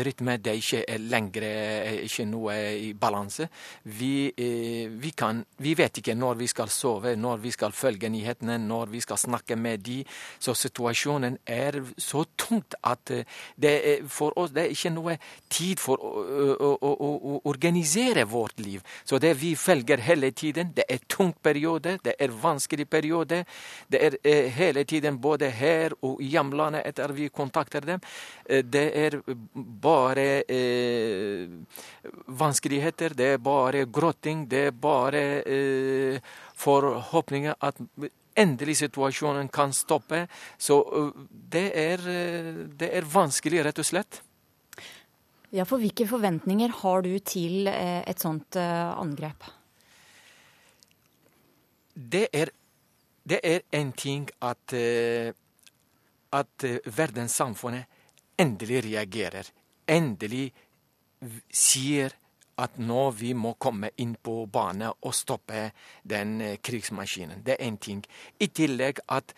rytme, 0.05 0.37
Det 0.37 0.51
er 0.51 0.59
ikke 0.59 0.97
lenger 0.99 1.45
eh, 1.47 2.03
ikke 2.05 2.25
noe 2.29 2.57
i 2.77 2.91
balanse. 2.93 3.47
Vi, 3.83 4.29
eh, 4.37 4.85
vi, 5.01 5.11
kan, 5.17 5.41
vi, 5.57 5.73
vet 5.73 5.97
ikke 5.97 6.13
når 6.13 6.35
vi 6.35 6.47
skal 6.47 6.69
sove, 6.69 7.15
når 7.15 7.37
vi 7.37 7.51
skal 7.51 7.71
følge 7.71 8.09
nyhetene, 8.09 8.59
når 8.59 8.93
vi 8.93 9.01
skal 9.01 9.17
snakke 9.17 9.55
med 9.55 9.81
de. 9.81 10.03
Så 10.37 10.53
situasjonen 10.53 11.39
er 11.47 11.81
så 11.97 12.23
tungt 12.37 12.77
at 12.83 13.09
eh, 13.09 13.25
det 13.57 13.73
er, 13.73 14.05
for 14.05 14.37
oss 14.37 14.53
det 14.53 14.67
er 14.67 14.77
ikke 14.77 14.93
noe 14.93 15.17
tid 15.49 15.81
for 15.81 15.97
å, 15.97 16.13
å, 16.53 16.71
å, 16.85 17.11
å 17.33 17.41
organisere 17.49 18.29
vårt 18.29 18.61
liv. 18.61 18.85
Så 19.03 19.17
det 19.17 19.33
vi 19.41 19.55
følger 19.55 20.05
hele 20.05 20.29
tiden, 20.31 20.75
det 20.77 20.85
er 20.85 21.01
tung 21.09 21.33
periode 21.33 21.78
periode, 21.79 21.99
det 22.03 22.15
er 22.19 22.29
vanskelig 22.29 22.87
periode. 22.89 23.45
Det 23.89 23.99
er 24.01 24.17
eh, 24.23 24.51
hele 24.51 24.83
tiden 24.83 25.19
både 25.19 25.49
her 25.49 25.93
og 26.01 26.21
i 26.21 26.29
hjemlandet 26.33 26.85
etter 26.85 27.11
vi 27.13 27.29
kontakter 27.29 27.81
dem. 27.81 27.99
Eh, 28.45 28.63
det 28.63 28.91
er 28.95 29.19
bare 29.81 30.43
eh, 30.47 31.49
vanskeligheter, 32.27 33.13
det 33.13 33.33
er 33.33 33.37
bare 33.37 33.85
gråting, 33.85 34.47
det 34.49 34.67
er 34.67 34.71
bare 34.71 35.43
eh, 35.45 36.19
forhåpninger 36.55 37.55
at 37.61 37.75
endelig 38.35 38.77
situasjonen 38.77 39.49
kan 39.49 39.73
stoppe. 39.73 40.27
Så 40.57 40.81
eh, 40.81 41.13
det 41.29 41.71
er, 41.75 42.09
det 42.77 42.91
er 42.93 43.05
vanskelig, 43.05 43.63
rett 43.65 43.79
og 43.79 43.85
slett. 43.85 44.21
Ja, 45.51 45.65
for 45.65 45.81
Hvilke 45.81 46.05
forventninger 46.05 46.69
har 46.83 47.01
du 47.01 47.15
til 47.25 47.65
et 47.67 48.21
sånt 48.21 48.53
angrep? 48.55 49.47
Det 51.99 52.27
er, 52.33 52.49
det 53.23 53.39
er 53.43 53.59
en 53.75 53.91
ting 53.91 54.29
at, 54.41 54.73
uh, 54.73 55.31
at 56.39 56.65
uh, 56.65 56.97
verdenssamfunnet 56.97 57.83
endelig 58.39 58.83
reagerer. 58.85 59.51
Endelig 59.89 60.53
sier 61.51 62.15
at 62.59 62.77
nå 62.79 63.09
vi 63.15 63.33
må 63.35 63.53
komme 63.59 63.89
inn 63.99 64.15
på 64.23 64.45
bane 64.51 64.91
og 64.91 65.15
stoppe 65.15 65.71
den 66.07 66.41
uh, 66.41 66.55
krigsmaskinen. 66.63 67.43
Det 67.43 67.57
er 67.57 67.65
én 67.67 67.77
ting. 67.79 68.03
I 68.39 68.47
tillegg 68.47 68.99
at 69.07 69.33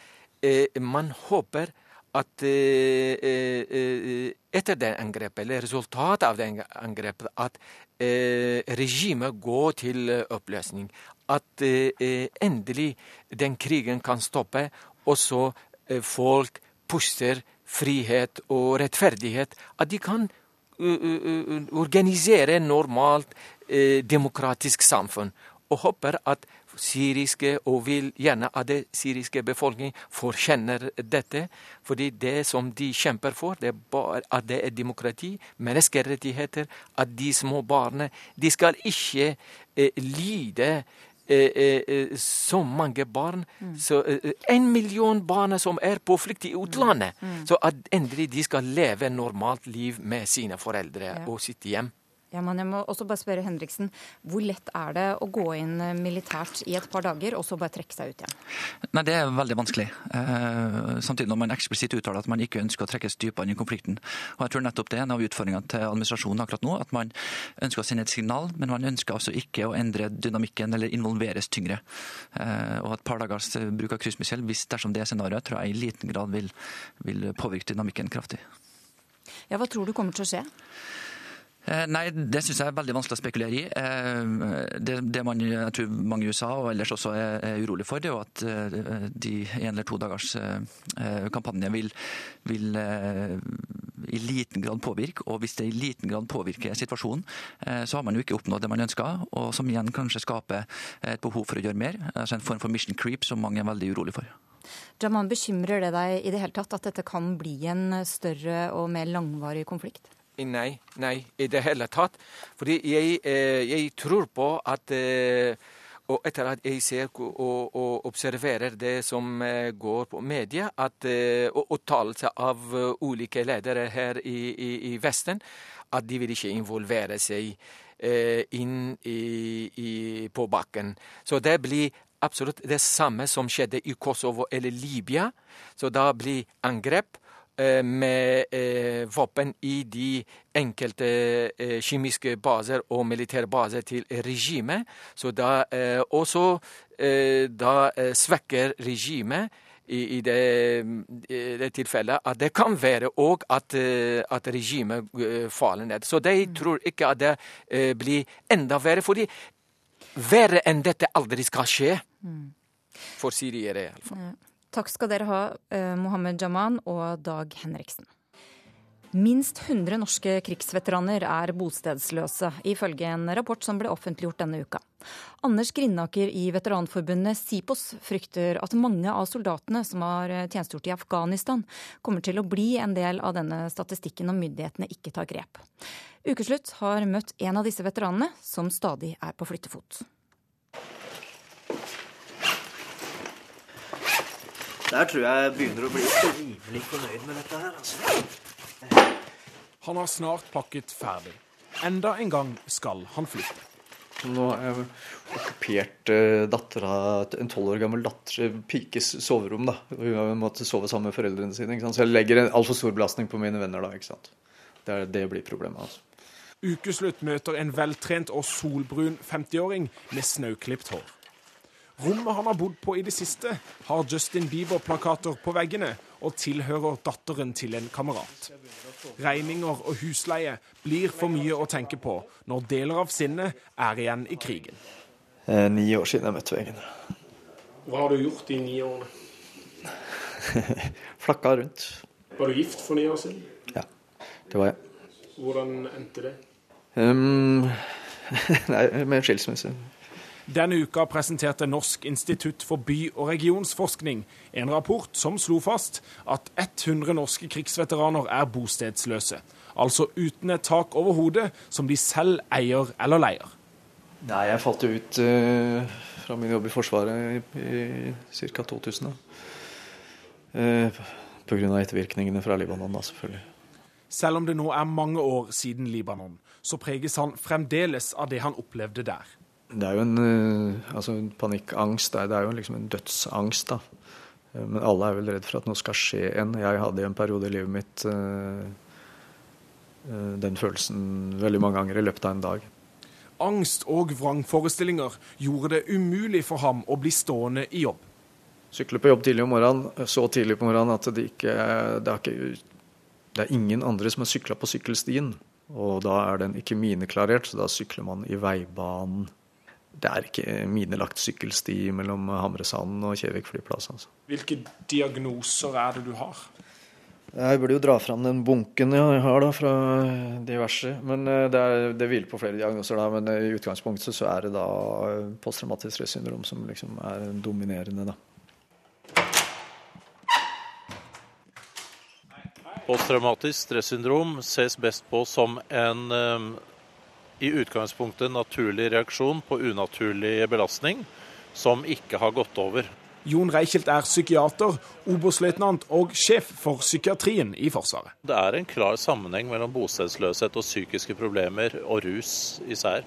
man 0.82 1.12
håper 1.30 1.70
at 2.18 2.44
etter 4.58 4.76
det 4.82 4.90
angrepet, 4.98 5.44
eller 5.44 5.62
resultatet 5.62 6.26
av 6.26 6.40
det 6.40 6.66
angrepet, 6.82 7.30
at 7.38 7.60
regimet 8.74 9.38
går 9.38 9.72
til 9.84 10.10
oppløsning 10.34 10.90
at 11.32 11.64
eh, 11.66 12.28
endelig 12.42 12.96
den 13.40 13.56
krigen 13.56 14.02
kan 14.04 14.22
stoppe, 14.22 14.70
og 15.06 15.18
så 15.18 15.52
eh, 15.88 16.02
folk 16.02 16.60
puster 16.88 17.42
frihet 17.66 18.44
og 18.50 18.80
rettferdighet, 18.82 19.56
at 19.80 19.92
de 19.92 20.00
kan 20.00 20.30
organisere 21.78 22.56
normalt 22.60 23.36
demokratisk 24.10 24.82
samfunn. 24.82 25.30
Og 25.70 25.78
håper 25.84 26.18
at 26.26 26.48
syriske, 26.76 27.60
og 27.66 27.86
vil 27.86 28.12
gjerne 28.20 28.50
at 28.58 28.68
det 28.68 28.86
syriske 28.94 29.44
befolkningen 29.44 29.94
forkjenner 30.10 30.90
dette. 30.98 31.48
Fordi 31.84 32.10
det 32.10 32.46
som 32.46 32.72
de 32.72 32.92
kjemper 32.94 33.32
for, 33.32 33.56
det 33.62 33.68
er 33.68 33.84
bare 33.92 34.22
at 34.32 34.48
det 34.50 34.62
er 34.66 34.70
demokrati, 34.70 35.40
menneskerettigheter, 35.58 36.66
at 36.98 37.18
de 37.18 37.34
små 37.34 37.62
barna 37.62 38.10
De 38.42 38.52
skal 38.52 38.76
ikke 38.86 39.36
eh, 39.78 39.90
lide 39.98 40.72
Eh, 40.72 40.78
eh, 40.78 40.78
eh, 40.78 40.84
så 42.18 42.64
mange 42.64 43.06
barn. 43.06 43.46
Mm. 43.60 43.78
Så 43.80 44.04
En 44.50 44.72
million 44.72 45.22
barn 45.28 45.60
som 45.60 45.80
er 45.82 46.00
på 46.00 46.18
flukt 46.18 46.46
i 46.46 46.54
utlandet. 46.58 47.16
Mm. 47.22 47.30
mm. 47.30 47.48
Så 47.48 47.58
at 47.62 47.76
endelig 47.92 48.30
de 48.32 48.44
skal 48.44 48.64
leve 48.64 49.10
normalt 49.10 49.68
liv 49.68 50.00
med 50.00 50.28
sine 50.28 50.58
foreldre 50.58 51.22
og 51.28 51.40
sitt 51.42 51.66
hjem. 51.66 51.92
Ja, 52.32 52.40
men 52.40 52.62
jeg 52.62 52.68
må 52.70 52.80
også 52.88 53.04
bare 53.04 53.20
spørre 53.20 53.44
Henriksen, 53.44 53.90
Hvor 54.24 54.40
lett 54.40 54.70
er 54.78 54.94
det 54.96 55.06
å 55.20 55.28
gå 55.28 55.50
inn 55.58 55.74
eh, 55.84 55.98
militært 55.98 56.62
i 56.64 56.78
et 56.80 56.88
par 56.92 57.04
dager, 57.04 57.36
og 57.36 57.44
så 57.44 57.58
bare 57.60 57.74
trekke 57.76 57.92
seg 57.92 58.14
ut 58.14 58.24
igjen? 58.24 58.36
Nei, 58.96 59.04
Det 59.04 59.16
er 59.18 59.34
veldig 59.36 59.58
vanskelig. 59.60 59.88
Eh, 60.16 60.78
samtidig 61.04 61.28
når 61.28 61.42
man 61.42 61.52
eksplisitt 61.52 61.98
uttaler 61.98 62.22
at 62.24 62.30
man 62.32 62.40
ikke 62.40 62.62
ønsker 62.64 62.88
å 62.88 62.92
trekkes 62.92 63.20
dypere 63.20 63.50
inn 63.50 63.52
i 63.52 63.60
konflikten. 63.60 64.00
Og 64.38 64.46
jeg 64.46 64.54
tror 64.56 64.64
nettopp 64.64 64.94
det 64.94 65.02
er 65.02 65.04
en 65.04 65.16
av 65.18 65.26
utfordringene 65.28 65.68
til 65.74 65.84
administrasjonen 65.90 66.46
akkurat 66.46 66.64
nå. 66.70 66.78
At 66.80 66.96
man 66.96 67.12
ønsker 67.68 67.84
å 67.84 67.88
sende 67.90 68.08
et 68.08 68.16
signal, 68.16 68.48
men 68.56 68.72
man 68.72 68.88
ønsker 68.94 69.18
altså 69.18 69.36
ikke 69.36 69.68
å 69.68 69.76
endre 69.76 70.08
dynamikken 70.08 70.80
eller 70.80 70.96
involveres 70.96 71.52
tyngre. 71.52 71.82
Eh, 72.40 72.80
og 72.80 72.96
et 72.96 73.06
par 73.12 73.20
dagers 73.20 73.52
bruk 73.76 73.98
av 73.98 74.00
kryssmissil, 74.06 74.48
hvis 74.48 74.70
dersom 74.72 74.96
det 74.96 75.04
er 75.04 75.12
scenarioet, 75.12 75.50
tror 75.50 75.60
jeg 75.66 75.76
i 75.76 75.80
liten 75.84 76.16
grad 76.16 76.32
vil, 76.32 76.48
vil 77.04 77.34
påvirke 77.36 77.74
dynamikken 77.76 78.08
kraftig. 78.08 78.40
Ja, 79.52 79.60
Hva 79.60 79.68
tror 79.68 79.86
du 79.86 79.92
kommer 79.92 80.16
til 80.16 80.24
å 80.24 80.32
skje? 80.32 80.46
Eh, 81.66 81.84
nei, 81.92 82.08
det 82.10 82.42
syns 82.42 82.60
jeg 82.64 82.72
er 82.72 82.78
veldig 82.78 82.96
vanskelig 82.98 83.18
å 83.18 83.22
spekulere 83.22 83.58
i. 83.60 83.64
Eh, 83.70 84.78
det, 84.82 84.98
det 85.14 85.22
man, 85.26 85.42
jeg 85.46 85.74
tror 85.78 85.92
mange 85.94 86.26
i 86.26 86.32
USA 86.32 86.50
og 86.58 86.72
ellers 86.72 86.94
også 86.96 87.14
er, 87.14 87.38
er 87.52 87.62
urolig 87.62 87.86
for, 87.86 88.02
det 88.02 88.10
er 88.10 88.16
jo 88.16 88.22
at 88.24 88.44
eh, 88.48 89.10
de 89.14 89.36
en 89.60 89.70
eller 89.74 89.88
to 89.88 90.00
dagers 90.02 90.34
kampanje 91.34 91.70
vil, 91.74 91.90
vil 92.50 92.78
i 92.78 94.20
liten 94.22 94.64
grad 94.64 94.82
påvirke. 94.84 95.26
Og 95.30 95.42
hvis 95.44 95.56
det 95.60 95.68
i 95.70 95.76
liten 95.76 96.10
grad 96.10 96.28
påvirker 96.32 96.74
situasjonen, 96.78 97.24
så 97.86 97.98
har 97.98 98.06
man 98.06 98.16
jo 98.18 98.24
ikke 98.24 98.38
oppnådd 98.38 98.64
det 98.64 98.70
man 98.72 98.84
ønsker, 98.86 99.26
og 99.38 99.52
som 99.56 99.70
igjen 99.70 99.92
kanskje 99.94 100.24
skaper 100.24 100.66
et 101.08 101.22
behov 101.24 101.46
for 101.50 101.60
å 101.60 101.64
gjøre 101.64 101.78
mer. 101.78 102.00
Altså 102.14 102.38
en 102.38 102.46
form 102.46 102.62
for 102.64 102.74
mission 102.74 102.98
creep 102.98 103.28
som 103.28 103.42
mange 103.44 103.62
er 103.62 103.68
veldig 103.68 103.92
urolig 103.94 104.16
for. 104.18 104.30
Jaman, 105.02 105.30
bekymrer 105.32 105.86
det 105.86 105.94
deg 105.96 106.18
i 106.22 106.34
det 106.34 106.42
hele 106.42 106.56
tatt 106.56 106.78
at 106.78 106.90
dette 106.90 107.06
kan 107.08 107.36
bli 107.40 107.58
en 107.72 108.02
større 108.08 108.70
og 108.78 108.90
mer 108.94 109.10
langvarig 109.10 109.66
konflikt? 109.70 110.21
Nei, 110.46 110.80
nei, 111.02 111.18
i 111.38 111.48
det 111.48 111.62
hele 111.66 111.88
tatt. 111.92 112.18
Fordi 112.60 112.80
jeg, 112.88 113.20
eh, 113.24 113.62
jeg 113.68 113.92
tror 113.98 114.28
på 114.34 114.50
at 114.66 114.94
eh, 114.96 115.56
og 116.12 116.26
etter 116.28 116.50
at 116.52 116.66
jeg 116.66 116.82
ser 116.84 117.08
og, 117.16 117.76
og 117.76 118.08
observerer 118.10 118.76
det 118.76 118.98
som 119.06 119.42
eh, 119.42 119.72
går 119.72 120.10
på 120.12 120.20
media, 120.20 120.70
at, 120.76 121.08
og 121.56 121.72
uttalelser 121.72 122.34
av 122.36 122.74
ulike 123.02 123.46
ledere 123.48 123.88
her 123.90 124.20
i, 124.26 124.40
i, 124.52 124.72
i, 124.92 124.98
Vesten, 125.00 125.40
at 125.92 126.08
de 126.08 126.20
vil 126.20 126.34
ikke 126.36 126.52
involvere 126.52 127.20
seg 127.20 127.54
inn 128.58 128.96
i, 129.06 130.28
på 130.34 130.48
bakken. 130.50 130.96
Så 131.24 131.38
det 131.40 131.60
blir 131.62 131.92
absolutt 132.26 132.62
det 132.68 132.80
samme 132.82 133.28
som 133.30 133.50
skjedde 133.50 133.82
i 133.86 133.94
Kosovo 133.94 134.48
eller 134.52 134.74
Libya. 134.74 135.30
Så 135.76 135.90
da 135.94 136.10
blir 136.14 136.46
angrep. 136.66 137.21
Eh, 137.62 137.84
med 137.84 138.46
eh, 138.52 139.08
våpen 139.16 139.54
i 139.62 139.84
de 139.84 140.24
enkelte 140.56 141.08
eh, 141.60 141.78
kjemiske 141.84 142.38
baser 142.42 142.82
og 142.90 143.04
militære 143.06 143.50
baser 143.52 143.84
til 143.86 144.06
regimet. 144.10 144.88
Så 145.16 145.32
da 145.32 145.64
også 146.10 146.46
da 147.02 147.74
svekker 148.14 148.76
regimet 148.86 149.50
i, 149.88 150.18
i, 150.18 150.20
det, 150.22 150.84
det, 151.58 151.70
tilfellet 151.74 152.22
at 152.30 152.38
det 152.38 152.52
kan 152.54 152.76
være 152.78 153.10
òg 153.18 153.48
at, 153.50 153.74
at 154.30 154.50
regimet 154.54 155.10
faller 155.50 155.90
ned. 155.90 156.06
Så 156.06 156.20
de 156.20 156.36
mm. 156.46 156.54
tror 156.56 156.78
ikke 156.86 157.08
at 157.08 157.20
det 157.24 157.34
blir 157.98 158.24
enda 158.54 158.78
verre. 158.78 159.02
fordi 159.02 159.26
verre 160.30 160.62
enn 160.66 160.86
dette 160.86 161.10
aldri 161.18 161.44
skal 161.44 161.66
skje. 161.66 161.98
Mm. 162.22 162.54
For 163.18 163.34
syriere, 163.34 163.90
iallfall. 163.90 164.30
Takk 164.72 164.88
skal 164.88 165.10
dere 165.12 165.28
ha, 165.28 165.42
eh, 165.70 165.96
Mohammed 166.00 166.42
Jaman 166.42 166.80
og 166.88 167.20
Dag 167.20 167.54
Henriksen. 167.60 168.06
Minst 169.12 169.58
100 169.68 169.98
norske 170.00 170.38
krigsveteraner 170.40 171.26
er 171.28 171.52
bostedsløse, 171.52 172.54
ifølge 172.64 173.10
en 173.12 173.28
rapport 173.36 173.60
som 173.62 173.76
ble 173.82 173.90
offentliggjort 173.92 174.40
denne 174.40 174.62
uka. 174.64 174.80
Anders 175.44 175.74
Grindaker 175.76 176.32
i 176.32 176.46
veteranforbundet 176.56 177.36
SIPOS 177.36 177.98
frykter 178.00 178.62
at 178.64 178.78
mange 178.80 179.12
av 179.12 179.28
soldatene 179.28 179.84
som 179.84 180.06
har 180.08 180.32
tjenestegjort 180.46 180.88
i 180.88 180.96
Afghanistan, 180.96 181.66
kommer 182.02 182.24
til 182.24 182.40
å 182.40 182.48
bli 182.48 182.78
en 182.80 182.96
del 182.96 183.20
av 183.20 183.36
denne 183.36 183.66
statistikken 183.74 184.32
om 184.32 184.40
myndighetene 184.40 184.88
ikke 184.88 185.12
tar 185.12 185.28
grep. 185.28 185.60
Ukeslutt 186.24 186.72
har 186.80 187.04
møtt 187.04 187.36
en 187.44 187.60
av 187.60 187.68
disse 187.68 187.84
veteranene, 187.84 188.32
som 188.40 188.72
stadig 188.72 189.18
er 189.20 189.36
på 189.36 189.52
flyttefot. 189.52 190.06
Der 194.92 195.08
tror 195.08 195.24
jeg 195.24 195.44
jeg 195.46 195.52
begynner 195.56 195.86
å 195.88 195.90
bli 195.94 196.02
rimelig 196.04 196.82
fornøyd 196.90 197.22
med 197.24 197.38
dette 197.40 197.60
her. 197.62 197.76
Altså. 197.80 199.04
Han 199.88 200.00
har 200.02 200.10
snart 200.12 200.50
pakket 200.52 200.92
ferdig. 200.92 201.32
Enda 201.88 202.18
en 202.20 202.32
gang 202.34 202.50
skal 202.68 203.06
han 203.16 203.28
flytte. 203.30 203.70
Nå 204.28 204.50
har 204.52 204.66
jeg 204.66 204.84
okkupert 205.38 206.12
uh, 206.12 206.44
dattera, 206.52 206.92
en 207.40 207.50
tolv 207.50 207.72
år 207.72 207.80
gammel 207.86 208.04
datter, 208.06 208.52
pikes 208.68 209.14
soverom. 209.24 209.64
da. 209.72 209.78
Hun 209.96 210.12
har 210.20 210.36
måttet 210.38 210.68
sove 210.68 210.92
sammen 210.92 211.08
med 211.10 211.16
foreldrene 211.16 211.56
sine. 211.56 211.80
Så 211.88 212.04
jeg 212.04 212.12
legger 212.12 212.44
en 212.44 212.52
altfor 212.60 212.78
stor 212.78 212.92
belastning 212.98 213.32
på 213.32 213.40
mine 213.42 213.64
venner 213.64 213.88
da. 213.88 213.94
ikke 213.96 214.12
sant? 214.12 214.30
Det, 214.84 214.92
er, 214.92 215.08
det 215.08 215.24
blir 215.32 215.48
problemet. 215.48 215.88
altså. 215.88 216.04
Ukeslutt 216.62 217.24
møter 217.26 217.56
en 217.58 217.72
veltrent 217.74 218.30
og 218.30 218.44
solbrun 218.46 219.16
50-åring 219.24 219.88
med 220.12 220.28
snauklipt 220.28 220.92
hår. 220.92 221.08
Rommet 222.02 222.36
han 222.36 222.46
har 222.46 222.58
bodd 222.58 222.80
på 222.82 222.96
i 222.98 223.04
det 223.06 223.14
siste, 223.14 223.52
har 223.86 224.06
Justin 224.10 224.48
Bieber-plakater 224.50 225.36
på 225.44 225.54
veggene 225.54 225.92
og 226.22 226.36
tilhører 226.38 226.98
datteren 227.06 227.54
til 227.54 227.76
en 227.78 227.90
kamerat. 227.94 228.52
Regninger 229.22 229.84
og 229.86 230.00
husleie 230.02 230.56
blir 230.84 231.14
for 231.14 231.30
mye 231.34 231.58
å 231.58 231.68
tenke 231.70 232.00
på 232.02 232.18
når 232.50 232.68
deler 232.70 233.04
av 233.04 233.14
sinnet 233.14 233.62
er 233.78 234.02
igjen 234.02 234.26
i 234.30 234.40
krigen. 234.42 234.78
Eh, 235.46 235.68
ni 235.70 235.88
år 235.98 236.10
siden 236.10 236.30
jeg 236.30 236.38
møtte 236.38 236.58
veggen. 236.58 236.82
Hva 237.86 238.04
har 238.04 238.14
du 238.14 238.22
gjort 238.22 238.50
i 238.54 238.60
ni 238.62 238.78
årene? 238.86 239.10
Flakka 241.24 241.56
rundt. 241.58 241.88
Var 242.38 242.48
du 242.48 242.58
gift 242.58 242.82
for 242.82 242.98
ni 242.98 243.08
år 243.10 243.18
siden? 243.22 243.42
Ja, 243.76 243.86
det 244.52 244.58
var 244.62 244.72
jeg. 244.72 244.76
Hvordan 245.38 245.88
endte 245.98 246.26
det? 246.26 246.34
Um, 246.96 247.70
nei, 248.74 248.86
med 249.06 249.26
skilsmisse. 249.26 249.74
Denne 250.52 250.76
uka 250.84 251.06
presenterte 251.06 251.68
Norsk 251.68 252.06
institutt 252.06 252.64
for 252.64 252.76
by- 252.76 253.12
og 253.16 253.28
regionsforskning 253.30 254.26
en 254.54 254.72
rapport 254.74 255.10
som 255.16 255.38
slo 255.40 255.60
fast 255.64 256.02
at 256.28 256.50
100 256.58 257.14
norske 257.16 257.48
krigsveteraner 257.48 258.28
er 258.28 258.50
bostedsløse. 258.52 259.40
Altså 259.80 260.10
uten 260.18 260.50
et 260.50 260.62
tak 260.62 260.96
over 260.96 261.14
hodet 261.14 261.52
som 261.70 261.88
de 261.88 261.96
selv 261.96 262.42
eier 262.52 262.92
eller 263.00 263.22
leier. 263.22 263.54
Nei, 264.28 264.44
jeg 264.50 264.62
falt 264.62 264.84
jo 264.84 264.92
ut 264.92 265.20
uh, 265.24 265.96
fra 266.26 266.36
min 266.36 266.52
jobb 266.52 266.68
i 266.68 266.74
Forsvaret 266.74 267.56
i, 267.56 267.70
i 268.12 268.50
ca. 268.52 268.66
2000. 268.74 269.14
Uh, 270.54 271.02
Pga. 271.48 271.80
ettervirkningene 271.80 272.42
fra 272.42 272.58
Libanon, 272.60 272.92
da, 272.92 273.02
selvfølgelig. 273.02 273.46
Selv 274.12 274.42
om 274.42 274.46
det 274.46 274.58
nå 274.60 274.68
er 274.76 274.84
mange 274.84 275.22
år 275.22 275.54
siden 275.56 275.88
Libanon, 275.88 276.40
så 276.62 276.78
preges 276.78 277.16
han 277.16 277.38
fremdeles 277.40 278.12
av 278.14 278.28
det 278.30 278.42
han 278.44 278.58
opplevde 278.60 279.08
der. 279.08 279.38
Det 279.72 279.88
er 279.88 279.96
jo 279.96 280.04
en 280.04 280.20
uh, 280.20 280.96
altså 280.96 281.16
panikkangst. 281.40 282.18
Det 282.18 282.36
er 282.36 282.48
jo 282.48 282.56
liksom 282.56 282.78
en 282.78 282.90
dødsangst, 282.92 283.72
da. 283.72 283.80
Eh, 284.52 284.66
men 284.66 284.84
alle 284.84 285.08
er 285.08 285.20
vel 285.20 285.34
redd 285.36 285.48
for 285.48 285.62
at 285.62 285.70
noe 285.70 285.80
skal 285.80 285.98
skje 285.98 286.32
en. 286.42 286.54
Jeg 286.60 286.82
hadde 286.82 287.04
i 287.04 287.08
en 287.08 287.18
periode 287.18 287.48
i 287.48 287.54
livet 287.56 287.72
mitt 287.72 288.06
uh, 288.10 288.68
den 290.42 290.58
følelsen 290.58 291.38
veldig 291.40 291.62
mange 291.62 291.78
ganger 291.78 292.00
i 292.02 292.06
løpet 292.06 292.26
av 292.26 292.36
en 292.36 292.46
dag. 292.46 292.70
Angst 293.42 293.86
og 293.90 294.14
vrangforestillinger 294.18 295.16
gjorde 295.42 295.76
det 295.76 295.84
umulig 295.94 296.44
for 296.46 296.62
ham 296.62 296.82
å 296.90 296.98
bli 297.00 297.14
stående 297.14 297.68
i 297.70 297.86
jobb. 297.86 298.02
Sykle 298.72 299.02
på 299.04 299.12
jobb 299.12 299.24
tidlig 299.26 299.44
om 299.44 299.52
morgenen, 299.52 300.08
så 300.08 300.26
tidlig 300.32 300.58
på 300.60 300.68
morgenen 300.68 300.96
at 300.96 301.10
det 301.12 301.28
ikke 301.34 301.54
det 302.02 302.12
er, 302.12 302.20
ikke, 302.22 302.80
det 303.36 303.44
er 303.44 303.54
ingen 303.56 303.84
andre 303.84 304.12
som 304.14 304.24
har 304.24 304.32
sykla 304.32 304.56
på 304.58 304.70
sykkelstien. 304.74 305.34
Og 305.72 306.02
da 306.06 306.18
er 306.28 306.42
den 306.42 306.56
ikke 306.60 306.78
mineklarert, 306.80 307.48
så 307.48 307.60
da 307.62 307.68
sykler 307.72 308.08
man 308.08 308.26
i 308.30 308.40
veibanen 308.40 309.30
det 309.92 310.10
er 310.10 310.28
ikke 310.28 310.58
minelagt 310.72 311.20
sykkelsti 311.22 311.92
mellom 311.94 312.30
Hamresanden 312.32 313.04
og 313.06 313.18
Kjevik 313.20 313.50
flyplass. 313.50 313.92
Altså. 313.94 314.12
Hvilke 314.32 314.62
diagnoser 314.90 315.76
er 315.78 316.00
det 316.00 316.06
du 316.08 316.14
har? 316.18 316.40
Jeg 317.32 317.60
burde 317.62 317.78
jo 317.78 317.84
dra 317.84 317.94
fram 318.04 318.26
den 318.26 318.42
bunken 318.44 318.92
jeg 318.92 319.20
har 319.24 319.44
da 319.44 319.52
fra 319.56 319.72
diverse. 320.44 320.98
Men 321.08 321.24
eh, 321.32 321.46
det, 321.52 321.60
er, 321.60 321.94
det 321.96 322.10
hviler 322.12 322.28
på 322.28 322.40
flere 322.42 322.60
diagnoser, 322.60 323.00
da. 323.00 323.06
Men 323.14 323.30
i 323.32 323.54
utgangspunktet 323.56 324.16
så 324.16 324.28
er 324.34 324.48
det 324.48 324.56
da 324.56 324.66
posttraumatisk 325.44 325.96
stressyndrom 325.96 326.44
som 326.48 326.66
liksom 326.68 327.00
er 327.08 327.30
dominerende, 327.44 328.12
da. 328.12 328.18
Posttraumatisk 332.90 333.70
stressyndrom 333.70 334.42
ses 334.44 334.76
best 334.76 335.06
på 335.08 335.24
som 335.30 335.62
en 335.70 336.12
eh, 336.12 336.52
i 337.42 337.52
utgangspunktet 337.62 338.32
naturlig 338.32 338.92
reaksjon 338.94 339.42
på 339.48 339.60
unaturlig 339.60 340.50
belastning 340.50 341.06
som 341.54 341.86
ikke 341.86 342.20
har 342.22 342.32
gått 342.38 342.58
over. 342.62 342.88
Jon 343.24 343.52
Reichelt 343.54 343.90
er 343.92 344.06
psykiater, 344.06 344.78
oberstløytnant 345.10 345.84
og 345.94 346.16
sjef 346.18 346.48
for 346.58 346.82
psykiatrien 346.82 347.52
i 347.54 347.70
Forsvaret. 347.74 348.16
Det 348.26 348.34
er 348.38 348.58
en 348.58 348.66
klar 348.66 348.98
sammenheng 348.98 349.52
mellom 349.52 349.74
bostedsløshet 349.76 350.58
og 350.58 350.66
psykiske 350.66 351.18
problemer 351.20 351.76
og 351.84 352.02
rus 352.08 352.34
især. 352.66 353.06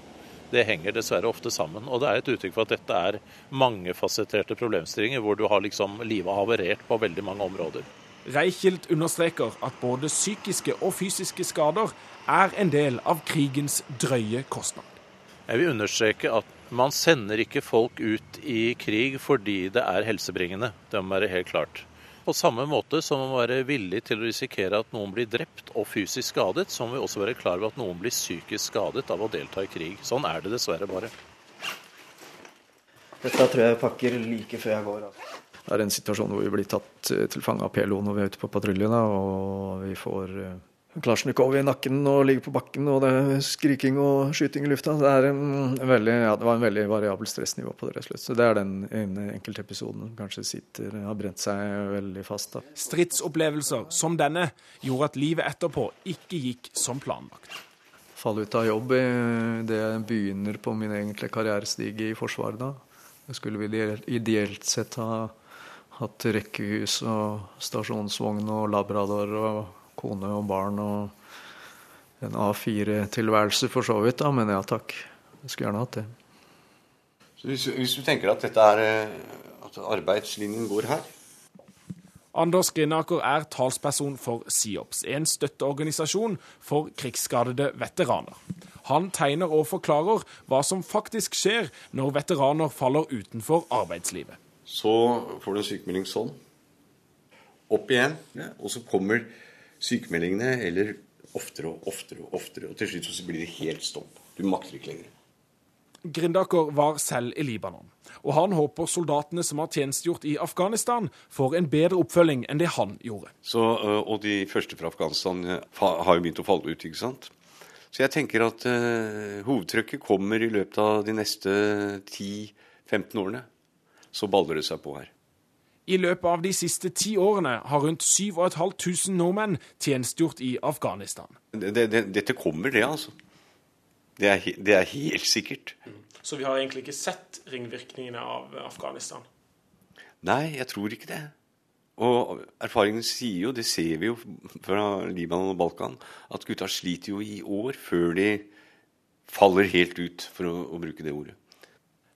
Det 0.55 0.63
henger 0.69 0.95
dessverre 0.95 1.27
ofte 1.27 1.51
sammen. 1.51 1.89
Og 1.91 2.03
det 2.03 2.11
er 2.11 2.21
et 2.21 2.31
uttrykk 2.37 2.55
for 2.55 2.67
at 2.67 2.77
dette 2.77 3.01
er 3.09 3.19
mangefasetterte 3.51 4.55
problemstillinger, 4.59 5.23
hvor 5.25 5.35
du 5.39 5.49
har 5.51 5.65
liksom 5.65 5.99
livet 6.07 6.39
havarert 6.39 6.87
på 6.87 7.01
veldig 7.03 7.27
mange 7.27 7.51
områder. 7.51 7.83
Reichelt 8.25 8.91
understreker 8.91 9.53
at 9.61 9.77
både 9.83 10.09
psykiske 10.09 10.75
og 10.81 10.95
fysiske 10.97 11.45
skader 11.45 11.93
er 12.31 12.55
en 12.57 12.71
del 12.73 12.97
av 13.05 13.21
krigens 13.29 13.83
drøye 14.01 14.47
kostnad. 14.49 14.87
Jeg 15.45 15.61
vil 15.61 15.75
understreke 15.75 16.31
at 16.33 16.53
man 16.73 16.93
sender 16.95 17.43
ikke 17.45 17.61
folk 17.61 18.01
ut 18.01 18.39
i 18.41 18.73
krig 18.81 19.19
fordi 19.21 19.69
det 19.75 19.83
er 19.85 20.07
helsebringende. 20.09 20.73
Det 20.91 21.05
må 21.05 21.19
være 21.19 21.29
helt 21.35 21.53
klart. 21.53 21.85
På 22.25 22.33
samme 22.33 22.65
måte 22.65 23.03
som 23.05 23.21
man 23.21 23.35
må 23.35 23.43
være 23.43 23.67
villig 23.69 24.01
til 24.09 24.23
å 24.23 24.25
risikere 24.25 24.81
at 24.81 24.97
noen 24.97 25.13
blir 25.13 25.29
drept 25.29 25.75
og 25.77 25.85
fysisk 25.85 26.33
skadet, 26.33 26.71
så 26.73 26.87
må 26.87 26.97
vi 26.97 27.05
også 27.05 27.21
være 27.21 27.37
klar 27.37 27.61
over 27.61 27.75
at 27.75 27.77
noen 27.77 28.01
blir 28.01 28.15
psykisk 28.15 28.73
skadet 28.73 29.13
av 29.13 29.21
å 29.21 29.29
delta 29.29 29.67
i 29.67 29.69
krig. 29.69 29.99
Sånn 30.01 30.25
er 30.25 30.41
det 30.41 30.55
dessverre 30.57 30.89
bare. 30.89 31.13
Dette 33.21 33.45
tror 33.53 33.67
jeg 33.67 33.81
pakker 33.81 34.17
like 34.25 34.61
før 34.61 34.79
jeg 34.79 34.87
går. 34.89 35.11
Altså. 35.11 35.44
Det 35.65 35.73
er 35.73 35.83
en 35.87 35.93
situasjon 35.93 36.33
hvor 36.35 36.45
vi 36.45 36.53
blir 36.53 36.69
tatt 36.69 37.09
til 37.09 37.45
fange 37.45 37.65
av 37.65 37.73
PLO 37.73 38.03
når 38.05 38.17
vi 38.17 38.23
er 38.25 38.33
ute 38.33 38.41
på 38.43 38.53
patrulje, 38.53 38.89
og 38.89 39.85
vi 39.87 39.97
får 39.97 40.39
eh, 40.45 40.57
Klasjnikov 41.03 41.57
i 41.59 41.63
nakken 41.67 42.05
og 42.07 42.21
ligger 42.29 42.45
på 42.45 42.53
bakken, 42.55 42.87
og 42.87 43.01
det 43.03 43.09
er 43.11 43.41
skriking 43.43 43.97
og 43.99 44.31
skyting 44.37 44.69
i 44.69 44.71
lufta. 44.71 44.93
Det, 44.95 45.11
en 45.27 45.75
veldig, 45.91 46.13
ja, 46.23 46.37
det 46.39 46.47
var 46.47 46.55
en 46.55 46.63
veldig 46.63 46.85
variabel 46.87 47.27
stressnivå 47.27 47.73
på 47.75 47.89
det. 47.89 47.97
rett 47.97 48.05
og 48.05 48.13
slett. 48.13 48.23
Så 48.23 48.37
Det 48.39 48.47
er 48.47 48.55
den 48.61 48.87
ene 48.95 49.25
enkeltepisoden 49.33 50.05
som 50.05 50.15
kanskje 50.21 50.45
sitter, 50.47 50.95
har 51.03 51.19
brent 51.19 51.43
seg 51.43 51.59
veldig 51.97 52.25
fast. 52.25 52.55
da. 52.55 52.63
Stridsopplevelser 52.79 53.91
som 53.91 54.15
denne 54.17 54.53
gjorde 54.87 55.11
at 55.11 55.19
livet 55.19 55.51
etterpå 55.51 55.89
ikke 56.15 56.39
gikk 56.39 56.71
som 56.79 57.03
planlagt. 57.03 57.59
Falle 58.15 58.47
ut 58.47 58.55
av 58.55 58.69
jobb 58.71 58.95
det 59.67 59.81
jeg 59.81 60.05
begynner 60.07 60.63
på 60.63 60.79
min 60.79 60.95
egentlige 60.95 61.35
karrierestige 61.35 62.13
i 62.13 62.15
Forsvaret 62.15 62.63
da. 62.63 62.71
Jeg 63.27 63.41
skulle 63.41 63.67
vi 63.67 63.83
ideelt 64.15 64.63
sett 64.63 64.95
ha 65.03 65.27
hatt 66.01 66.27
rekkehus 66.37 67.01
og 67.07 67.61
stasjonsvogn 67.63 68.49
og 68.51 68.69
labrador 68.73 69.35
og 69.39 69.59
kone 69.99 70.31
og 70.35 70.47
barn 70.49 70.81
og 70.83 72.25
en 72.25 72.39
A4-tilværelse 72.41 73.69
for 73.73 73.87
så 73.87 73.99
vidt, 74.03 74.19
da, 74.23 74.31
men 74.35 74.51
ja 74.51 74.61
takk. 74.65 74.95
Jeg 75.43 75.53
skulle 75.53 75.69
gjerne 75.69 75.83
hatt 75.85 75.99
det. 75.99 76.05
Så 77.37 77.51
hvis, 77.51 77.67
hvis, 77.77 77.97
du 77.99 78.07
tenker 78.07 78.33
at 78.33 78.47
dette 78.47 78.69
er 78.73 78.81
eh, 78.81 79.19
at 79.67 79.77
arbeidslinjen 79.99 80.69
går 80.71 80.89
her 80.89 81.05
Anders 82.35 82.73
Grinaker 82.75 83.21
er 83.23 83.45
talsperson 83.47 84.17
for 84.19 84.43
SIOPS, 84.51 85.05
en 85.07 85.27
støtteorganisasjon 85.29 86.35
for 86.59 86.89
krigsskadede 86.99 87.69
veteraner. 87.79 88.35
Han 88.91 89.13
tegner 89.15 89.53
og 89.55 89.69
forklarer 89.71 90.25
hva 90.51 90.65
som 90.67 90.83
faktisk 90.83 91.39
skjer 91.39 91.71
når 91.95 92.17
veteraner 92.17 92.75
faller 92.75 93.07
utenfor 93.13 93.69
arbeidslivet. 93.71 94.44
Så 94.65 94.93
får 95.45 95.55
du 95.55 95.61
en 95.61 95.69
sykemelding 95.71 96.07
sånn. 96.09 96.31
Opp 97.75 97.91
igjen. 97.93 98.17
Og 98.59 98.73
så 98.73 98.85
kommer 98.89 99.25
sykemeldingene, 99.85 100.57
eller 100.65 100.95
oftere 101.35 101.73
og 101.73 101.91
oftere 101.91 102.25
og 102.25 102.39
oftere. 102.39 102.71
Og 102.71 102.79
til 102.79 102.95
slutt 102.95 103.11
så 103.11 103.27
blir 103.27 103.45
det 103.45 103.53
helt 103.59 103.85
stopp. 103.85 104.23
Du 104.39 104.45
makter 104.49 104.79
ikke 104.79 104.95
lenger. 104.95 105.11
Grindaker 106.05 106.69
var 106.77 106.99
selv 107.01 107.33
i 107.41 107.43
Libanon, 107.47 107.87
og 108.21 108.35
han 108.37 108.53
håper 108.53 108.89
soldatene 108.93 109.41
som 109.47 109.63
har 109.63 109.71
tjenestegjort 109.73 110.27
i 110.29 110.35
Afghanistan, 110.37 111.09
får 111.33 111.57
en 111.57 111.69
bedre 111.73 111.97
oppfølging 111.97 112.43
enn 112.53 112.61
det 112.61 112.75
han 112.75 112.99
gjorde. 113.01 113.33
Så, 113.41 113.63
og 114.05 114.21
de 114.21 114.43
første 114.51 114.77
fra 114.77 114.91
Afghanistan 114.93 115.41
har 115.49 116.11
jo 116.13 116.21
begynt 116.27 116.43
å 116.43 116.45
falle 116.45 116.75
ut, 116.75 116.85
ikke 116.85 117.01
sant. 117.01 117.31
Så 117.89 118.03
jeg 118.03 118.13
tenker 118.13 118.45
at 118.45 118.67
uh, 118.69 119.41
hovedtrykket 119.47 120.03
kommer 120.03 120.43
i 120.43 120.51
løpet 120.53 120.81
av 120.83 121.05
de 121.07 121.15
neste 121.17 121.53
10-15 122.03 123.21
årene. 123.23 123.45
Så 124.15 124.31
baller 124.31 124.61
det 124.61 124.67
seg 124.69 124.81
på 124.85 124.95
her. 124.99 125.11
I 125.85 125.99
løpet 126.01 126.25
av 126.31 126.43
de 126.45 126.53
siste 126.57 126.89
ti 126.97 127.13
årene 127.21 127.59
har 127.69 127.83
rundt 127.85 128.05
7500 128.07 129.13
nordmenn 129.19 129.59
tjenestegjort 129.83 130.41
i 130.41 130.55
Afghanistan. 130.65 131.29
Det, 131.53 131.75
det, 131.93 132.07
dette 132.15 132.37
kommer, 132.39 132.73
det, 132.73 132.87
altså. 132.87 133.13
Det 134.17 134.31
er, 134.31 134.41
det 134.57 134.77
er, 134.79 134.89
helt 134.95 135.27
sikkert. 135.27 135.75
Så 136.23 136.39
vi 136.41 136.47
har 136.47 136.57
egentlig 136.57 136.87
ikke 136.87 136.97
sett 136.97 137.43
ringvirkningene 137.53 138.21
av 138.21 138.55
Afghanistan? 138.65 139.27
Nei, 140.25 140.55
jeg 140.57 140.71
tror 140.71 140.95
ikke 140.95 141.11
det. 141.11 141.21
Og 142.01 142.41
erfaringen 142.65 143.05
sier 143.07 143.49
jo, 143.49 143.53
det 143.55 143.67
ser 143.69 143.99
vi 144.01 144.09
jo 144.09 144.17
fra 144.65 145.05
Libanon 145.07 145.53
og 145.53 145.61
Balkan, 145.61 145.99
at 146.33 146.47
gutta 146.49 146.71
sliter 146.71 147.13
jo 147.13 147.21
i 147.21 147.43
år 147.45 147.77
før 147.79 148.17
de 148.17 148.29
faller 149.31 149.69
helt 149.71 149.99
ut, 150.01 150.25
for 150.33 150.49
å, 150.49 150.55
å 150.75 150.81
bruke 150.81 151.05
det 151.05 151.13
ordet. 151.15 151.37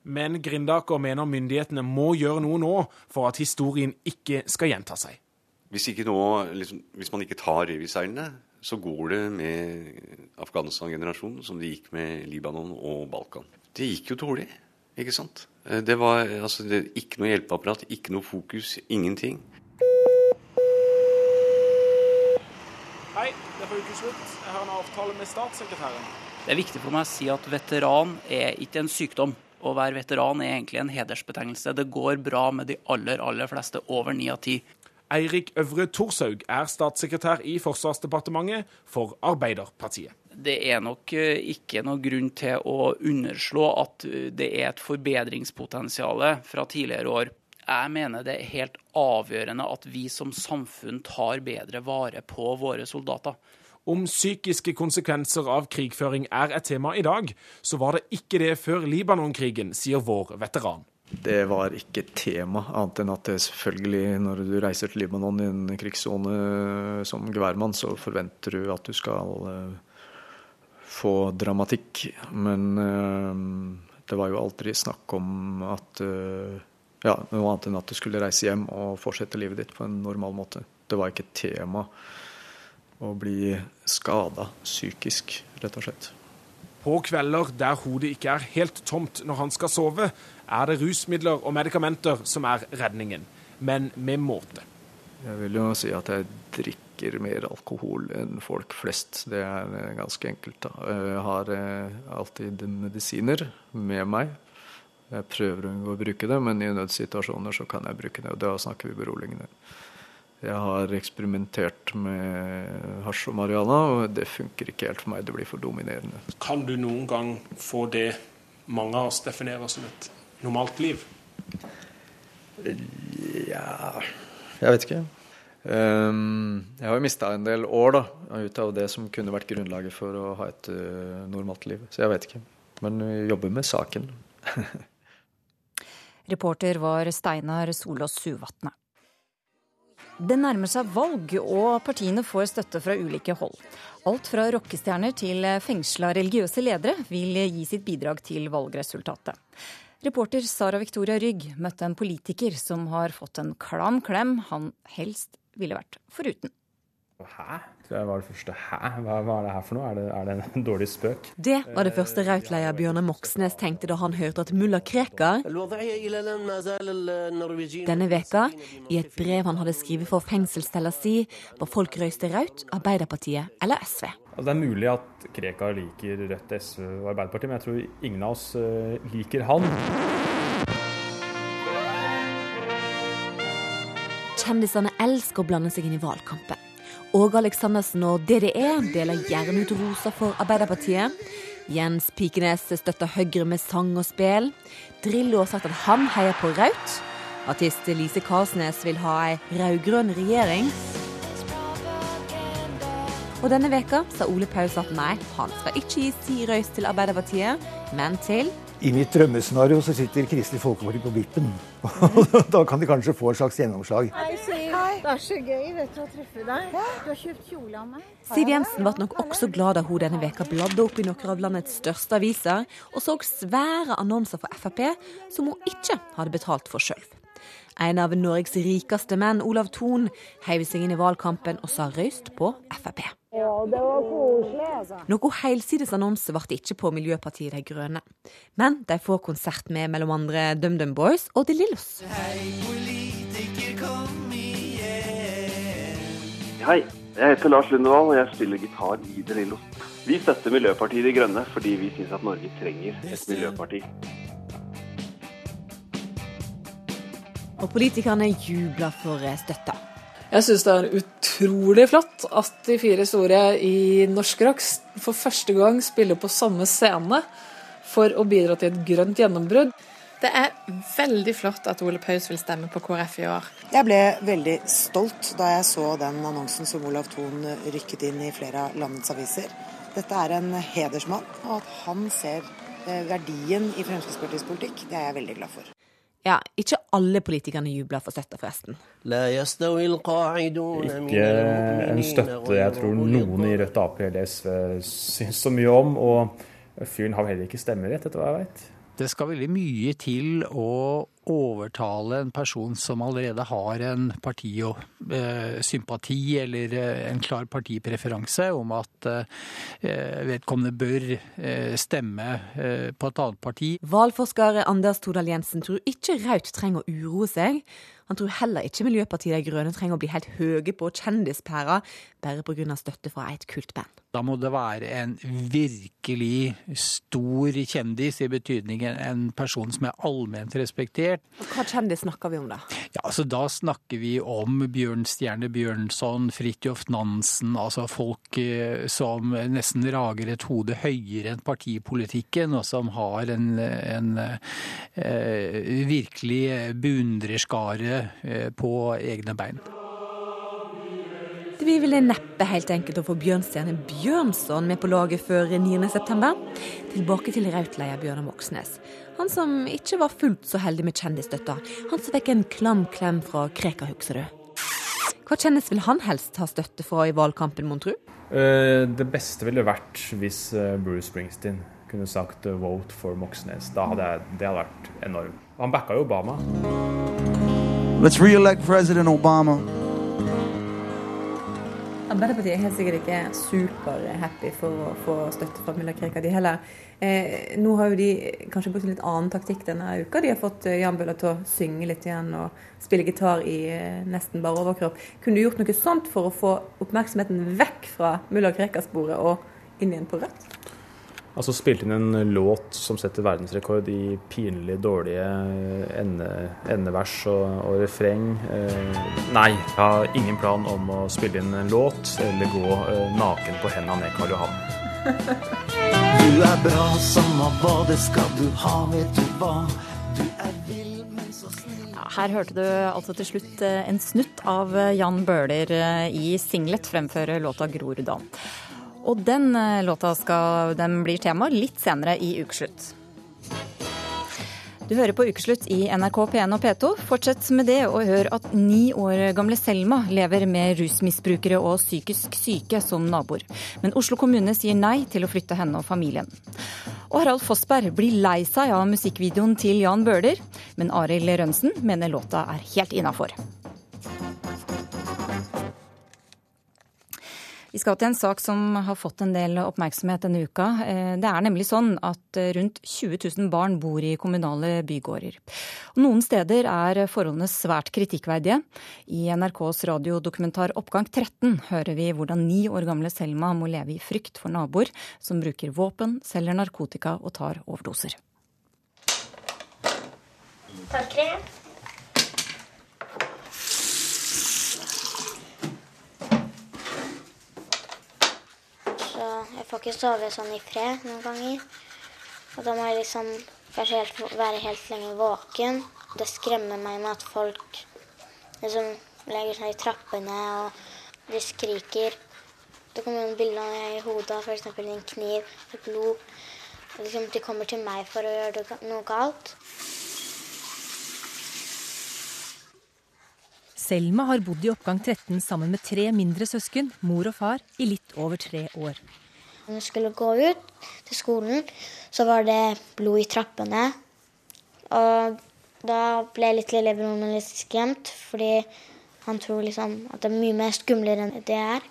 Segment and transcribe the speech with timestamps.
[0.02, 2.74] Men Grindaker mener myndighetene må gjøre noe nå
[3.11, 5.18] for at historien ikke skal gjenta seg.
[5.68, 6.20] Hvis, nå,
[6.56, 8.30] liksom, hvis man ikke tar revisegnene,
[8.61, 13.46] så går det med Afghanistan-generasjonen som det gikk med Libanon og Balkan.
[13.76, 14.48] Det gikk jo dårlig,
[14.98, 15.44] ikke sant?
[15.64, 19.42] Det var altså, det, ikke noe hjelpeapparat, ikke noe fokus, ingenting.
[23.18, 24.24] Hei, det er for ukeslutt.
[24.46, 26.08] Jeg har en avtale med statssekretæren.
[26.46, 29.37] Det er viktig for meg å si at veteran er ikke en sykdom.
[29.59, 31.75] Å være veteran er egentlig en hedersbetegnelse.
[31.75, 34.61] Det går bra med de aller, aller fleste, over ni av ti.
[35.09, 40.12] Eirik Øvre Thorshaug er statssekretær i Forsvarsdepartementet for Arbeiderpartiet.
[40.38, 44.83] Det er nok eh, ikke noe grunn til å underslå at eh, det er et
[44.85, 47.33] forbedringspotensial fra tidligere år.
[47.68, 52.87] Jeg mener det er helt avgjørende at vi som samfunn tar bedre vare på våre
[52.88, 53.35] soldater.
[53.88, 57.31] Om psykiske konsekvenser av krigføring er et tema i dag,
[57.64, 60.85] så var det ikke det før Libanon-krigen, sier vår veteran.
[61.09, 65.48] Det var ikke tema, annet enn at det selvfølgelig, når du reiser til Libanon i
[65.48, 66.35] en krigssone
[67.09, 70.03] som geværmann, så forventer du at du skal uh,
[70.85, 72.11] få dramatikk.
[72.37, 76.05] Men uh, det var jo aldri snakk om at
[77.05, 80.01] ja, noe annet enn at du skulle reise hjem og fortsette livet ditt på en
[80.05, 80.64] normal måte.
[80.88, 81.85] Det var ikke et tema
[83.04, 83.52] å bli
[83.88, 86.11] skada psykisk, rett og slett.
[86.82, 90.11] På kvelder der hodet ikke er helt tomt når han skal sove,
[90.48, 93.26] er det rusmidler og medikamenter som er redningen,
[93.61, 94.64] men med måte.
[95.24, 99.24] Jeg vil jo si at jeg drikker mer alkohol enn folk flest.
[99.30, 100.61] Det er eh, ganske enkelt.
[100.62, 100.70] da.
[100.87, 104.30] Jeg har eh, alltid medisiner med meg.
[105.08, 108.34] Jeg prøver å bruke det, men i nødsituasjoner så kan jeg bruke det.
[108.34, 109.48] Og da snakker vi beroligende.
[110.38, 115.24] Jeg har eksperimentert med hasj og marihuana, og det funker ikke helt for meg.
[115.27, 116.20] Det blir for dominerende.
[116.42, 118.12] Kan du noen gang få det
[118.70, 120.11] mange av oss definerer som et
[120.44, 121.03] normalt liv?
[123.48, 124.01] Ja
[124.59, 125.03] Jeg vet ikke.
[125.68, 128.03] Um, jeg har jo mista en del år da,
[128.38, 131.83] ut av det som kunne vært grunnlaget for å ha et uh, normalt liv.
[131.90, 132.42] Så jeg vet ikke.
[132.87, 134.07] Men vi jobber med saken.
[136.33, 138.70] Reporter var Steinar Solås Suvatne.
[140.18, 143.54] Det nærmer seg valg, og partiene får støtte fra ulike hold.
[144.11, 149.38] Alt fra rockestjerner til fengsla religiøse ledere vil gi sitt bidrag til valgresultatet.
[150.02, 155.38] Reporter Sara Victoria Rygg møtte en politiker som har fått en klam klem han helst
[155.59, 156.50] ville vært foruten.
[157.22, 157.62] Hæ?
[157.88, 158.53] Det var det første.
[158.53, 158.79] Hæ?
[159.01, 159.88] Hva, hva er det her for noe?
[159.88, 161.31] Er det, er det, en dårlig spøk?
[161.40, 165.40] Det var det første rautleder Bjørne Bjørnar Moxnes tenkte da han hørte at mulla Krekar
[167.88, 168.44] denne veka,
[168.92, 171.22] i et brev han hadde skrevet for fengselscella si,
[171.57, 174.12] var folk røyste Raut, Arbeiderpartiet eller SV.
[174.37, 178.29] Altså, det er mulig at Krekar liker Rødt, SV og Arbeiderpartiet, men jeg tror ingen
[178.29, 179.64] av oss uh, liker han.
[184.44, 186.67] Kjendisene elsker å blande seg inn i valgkampen.
[187.18, 191.16] Åge Aleksandersen og DDE deler gjerne ut roser for Arbeiderpartiet.
[191.74, 194.52] Jens Pikenes støtter Høyre med sang og spel.
[195.02, 196.94] Drillo har sagt at han heier på Raut.
[197.50, 200.70] Artist Lise Karlsnes vil ha ei rød-grønn regjering.
[203.42, 206.87] Og denne veka sa Ole Paus at nei, han skal ikke gi si røys til
[206.87, 207.66] Arbeiderpartiet,
[207.98, 211.48] men til I mitt drømmescenario så sitter Kristelig Folkeparti på vippen.
[212.54, 214.12] da kan de kanskje få et slags gjennomslag.
[214.14, 214.68] Hei, Siv.
[215.02, 216.70] Det er så gøy vet du, å treffe deg.
[217.02, 218.06] Du har kjøpt kjole av meg.
[218.28, 221.42] Siv Jensen ble nok også glad da hun denne veka bladde opp i noen av
[221.42, 224.84] landets største aviser og så svære annonser for Frp
[225.34, 227.02] som hun ikke hadde betalt for sjøl.
[227.78, 230.08] En av Norges rikeste menn, Olav Thon,
[230.48, 233.04] heiv seg inn i valgkampen og sa røyst på Frp.
[233.36, 234.98] Ja, det var koselig, altså.
[235.12, 238.02] Noe helsides annonse ble det ikke på Miljøpartiet De Grønne.
[238.58, 242.00] Men de får konsert med mellom andre DumDum Boys og De Lillos.
[242.10, 246.02] Hei, politiker, kom igjen.
[246.66, 246.80] Hei,
[247.14, 249.84] jeg heter Lars Lundevall, og jeg spiller gitar i De Lillos.
[250.08, 253.84] Vi støtter Miljøpartiet De Grønne fordi vi syns at Norge trenger et miljøparti.
[257.59, 259.75] Og politikerne jubler for støtta.
[260.29, 264.61] Jeg syns det er utrolig flott at de fire store i norsk rock
[265.01, 267.23] for første gang spiller på samme scene
[267.88, 269.73] for å bidra til et grønt gjennombrudd.
[270.18, 270.51] Det er
[270.97, 273.49] veldig flott at Ole Paus vil stemme på KrF i år.
[273.73, 278.35] Jeg ble veldig stolt da jeg så den annonsen som Olav Thon rykket inn i
[278.35, 279.49] flere av landets aviser.
[279.94, 285.09] Dette er en hedersmann, og at han ser eh, verdien i Fremskrittspartiets politikk, det er
[285.09, 285.77] jeg veldig glad for.
[286.28, 288.76] Ja, ikke alle politikerne jubler for støtta, forresten.
[290.84, 291.28] Ikke
[291.94, 294.50] en støtte jeg tror noen i Rødt, Ap eller SV
[294.84, 295.96] syns så mye om.
[295.96, 298.66] Og fyren har heller ikke stemmerett, etter hva jeg veit.
[298.98, 306.42] Det skal veldig mye til å overtale en person som allerede har en partisympati eh,
[306.42, 309.24] eller eh, en klar partipreferanse om at eh,
[310.26, 312.40] vedkommende bør eh, stemme
[312.98, 313.70] på et annet parti.
[313.87, 317.62] Valgforsker Anders Todal Jensen tror ikke Raut trenger å uroe seg.
[318.08, 321.82] Han tror heller ikke Miljøpartiet De Grønne trenger å bli helt høye på kjendispæra
[322.24, 322.76] bare pga.
[322.80, 323.92] støtte fra et kultband.
[324.14, 325.11] Da må det være en
[325.53, 331.21] virkelig stor kjendis, i betydningen en person som er allment respektert.
[331.53, 332.57] Hva kjendis snakker vi om da?
[332.94, 339.85] Ja, altså Da snakker vi om Bjørnstjerne Bjørnson, Fridtjof Nansen, altså folk eh, som nesten
[339.92, 344.14] rager et hode høyere enn partipolitikken, og som har en, en
[344.99, 349.61] en virkelig beundrerskare eh, på egne bein.
[351.59, 356.29] Det blir vel neppe helt enkelt å få Bjørnstjerne Bjørnson med på laget før 9.9.
[356.92, 358.77] Tilbake til Raut-leder Bjørnar Moxnes.
[359.16, 361.57] Han som ikke var fullt så heldig med kjendisstøtta.
[361.90, 364.37] Han som fikk en klam klem fra Krekar, husker du.
[365.27, 367.90] Hva kjendis vil han helst ha støtte fra i valgkampen, mon tru?
[368.31, 371.59] Eh, det beste ville vært hvis eh, Bruce Springsteen
[371.90, 373.73] kunne sagt eh, 'vote for Moxnes'.
[373.75, 375.42] Da hadde jeg, det hadde vært enormt.
[375.59, 376.38] Han backa jo Obama.
[377.99, 379.59] Let's re-elect President Obama.
[382.09, 386.62] Arbeiderpartiet er helt sikkert ikke superhappy for å få støtte fra mulla Krekar, de heller.
[387.05, 388.09] Eh, nå har jo de
[388.49, 390.23] kanskje brukt en litt annen taktikk denne uka.
[390.25, 393.59] De har fått eh, Jan Bøhler til å synge litt igjen og spille gitar i
[393.75, 394.97] eh, nesten bare overkropp.
[395.21, 396.55] Kunne du gjort noe sånt for å få
[396.87, 400.58] oppmerksomheten vekk fra mulla Krekar-sporet og inn igjen på rødt?
[401.38, 405.27] Altså spilte inn en låt som setter verdensrekord i pinlig dårlige
[406.01, 406.27] ende,
[406.66, 408.33] endevers og, og refreng.
[408.51, 408.98] Eh,
[409.37, 413.62] nei, jeg har ingen plan om å spille inn en låt eller gå eh, naken
[413.62, 414.59] på henda ned Karl Johan.
[416.29, 419.53] Du er bra, samme hva det skal du ha, vet du hva.
[420.18, 424.03] Du er vill, men så snill Ja, her hørte du altså til slutt eh, en
[424.03, 428.29] snutt av eh, Jan Bøhler eh, i singlet fremføre låta 'Groruddalen'.
[429.09, 432.92] Og den eh, låta skal, den blir tema litt senere i Ukeslutt.
[434.88, 436.90] Du hører på Ukeslutt i NRK P1 og P2.
[437.11, 442.38] Fortsett med det og hør at ni år gamle Selma lever med rusmisbrukere og psykisk
[442.40, 443.44] syke som naboer.
[443.83, 446.33] Men Oslo kommune sier nei til å flytte henne og familien.
[447.11, 450.40] Og Harald Fossberg blir lei seg av musikkvideoen til Jan Bøhler,
[450.81, 453.37] men Arild Rønsen mener låta er helt innafor.
[457.68, 460.68] Vi skal til en sak som har fått en del oppmerksomhet denne uka.
[460.87, 465.37] Eh, Det er nemlig sånn at eh, rundt 20 000 barn bor i kommunale bygårder.
[466.00, 468.62] Noen steder er forholdene svært kritikkverdige.
[469.12, 474.00] I NRKs radiodokumentar Oppgang 13 hører vi hvordan ni år gamle Selma må leve i
[474.00, 474.88] frykt for naboer
[475.20, 478.16] som bruker våpen, selger narkotika og tar overdoser.
[480.88, 481.40] Tannkrem.
[489.18, 491.62] Så jeg får ikke sove sånn i fred noen ganger.
[492.55, 493.31] Og da må jeg liksom
[493.75, 495.81] kanskje helt, være helt lenge våken.
[496.14, 497.81] Det skremmer meg med at folk
[498.62, 498.92] liksom
[499.29, 500.79] legger seg i trappene og
[501.33, 502.14] de skriker.
[502.94, 504.71] Det kommer noen bilder i hodet f.eks.
[504.71, 506.23] en kniv, et blod.
[506.99, 509.55] Liksom, de kommer til meg for å gjøre noe galt.
[513.88, 517.87] Selma har bodd i oppgang 13 sammen med tre mindre søsken, mor og far, i
[517.88, 518.99] litt over tre år.
[519.68, 521.64] Når jeg skulle gå ut til skolen,
[522.11, 523.83] så var det blod i trappene.
[524.96, 525.37] Og
[525.85, 526.00] da
[526.35, 528.62] ble litt lillebroren min litt skremt, fordi
[529.26, 531.85] han tror liksom at det er mye mer skumlere enn det er.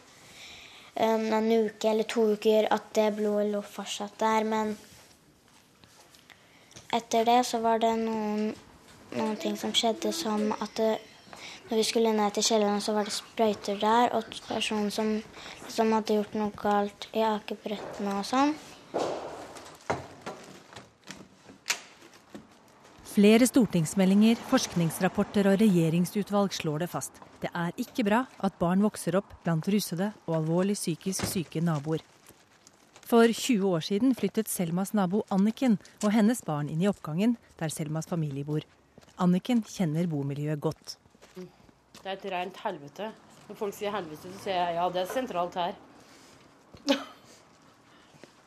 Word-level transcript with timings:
En 1.05 1.51
uke 1.53 1.91
eller 1.91 2.09
to 2.09 2.23
uker 2.33 2.65
at 2.73 2.89
det 2.97 3.11
blodet 3.19 3.51
lå 3.53 3.61
fortsatt 3.61 4.17
der, 4.17 4.47
men 4.49 4.73
etter 6.97 7.27
det 7.29 7.43
så 7.45 7.61
var 7.61 7.83
det 7.83 7.93
noen, 8.01 8.55
noen 9.13 9.37
ting 9.37 9.53
som 9.59 9.75
skjedde 9.75 10.09
som 10.15 10.49
at 10.57 10.73
det, 10.79 10.95
når 11.67 11.81
vi 11.81 11.83
skulle 11.83 12.15
ned 12.15 12.31
til 12.35 12.45
kjelleren, 12.47 12.81
så 12.81 12.95
var 12.95 13.07
det 13.07 13.15
sprøyter 13.15 13.79
der, 13.81 14.13
og 14.15 14.23
personen 14.47 14.91
som 14.93 15.17
liksom 15.65 15.93
hadde 15.97 16.15
gjort 16.15 16.35
noe 16.39 16.55
galt 16.55 17.07
i 17.11 17.23
akebrettene 17.27 18.15
og 18.15 18.27
sånn. 18.27 18.53
Flere 23.17 23.47
stortingsmeldinger, 23.49 24.37
forskningsrapporter 24.47 25.49
og 25.49 25.57
regjeringsutvalg 25.57 26.53
slår 26.53 26.85
det 26.85 26.91
fast. 26.91 27.17
Det 27.41 27.49
er 27.49 27.73
ikke 27.81 28.05
bra 28.05 28.19
at 28.45 28.59
barn 28.61 28.83
vokser 28.85 29.17
opp 29.17 29.33
blant 29.41 29.65
rusede 29.73 30.11
og 30.27 30.35
alvorlig 30.37 30.77
psykisk 30.77 31.25
syke 31.25 31.63
naboer. 31.65 32.05
For 33.07 33.25
20 33.25 33.73
år 33.73 33.83
siden 33.87 34.13
flyttet 34.19 34.51
Selmas 34.51 34.93
nabo 34.93 35.23
Anniken 35.33 35.79
og 36.03 36.11
hennes 36.13 36.43
barn 36.45 36.69
inn 36.69 36.83
i 36.83 36.89
oppgangen 36.91 37.37
der 37.57 37.73
Selmas 37.73 38.05
familie 38.05 38.45
bor. 38.45 38.61
Anniken 39.17 39.63
kjenner 39.65 40.05
bomiljøet 40.11 40.61
godt. 40.61 40.97
Det 42.07 42.13
er 42.13 42.19
et 42.21 42.31
rent 42.31 42.59
helvete. 42.63 43.07
Når 43.49 43.55
folk 43.59 43.73
sier 43.75 43.91
helvete, 43.91 44.29
så 44.31 44.37
sier 44.39 44.55
jeg 44.55 44.75
ja, 44.77 44.83
det 44.95 45.01
er 45.01 45.09
sentralt 45.11 45.57
her. 45.59 45.73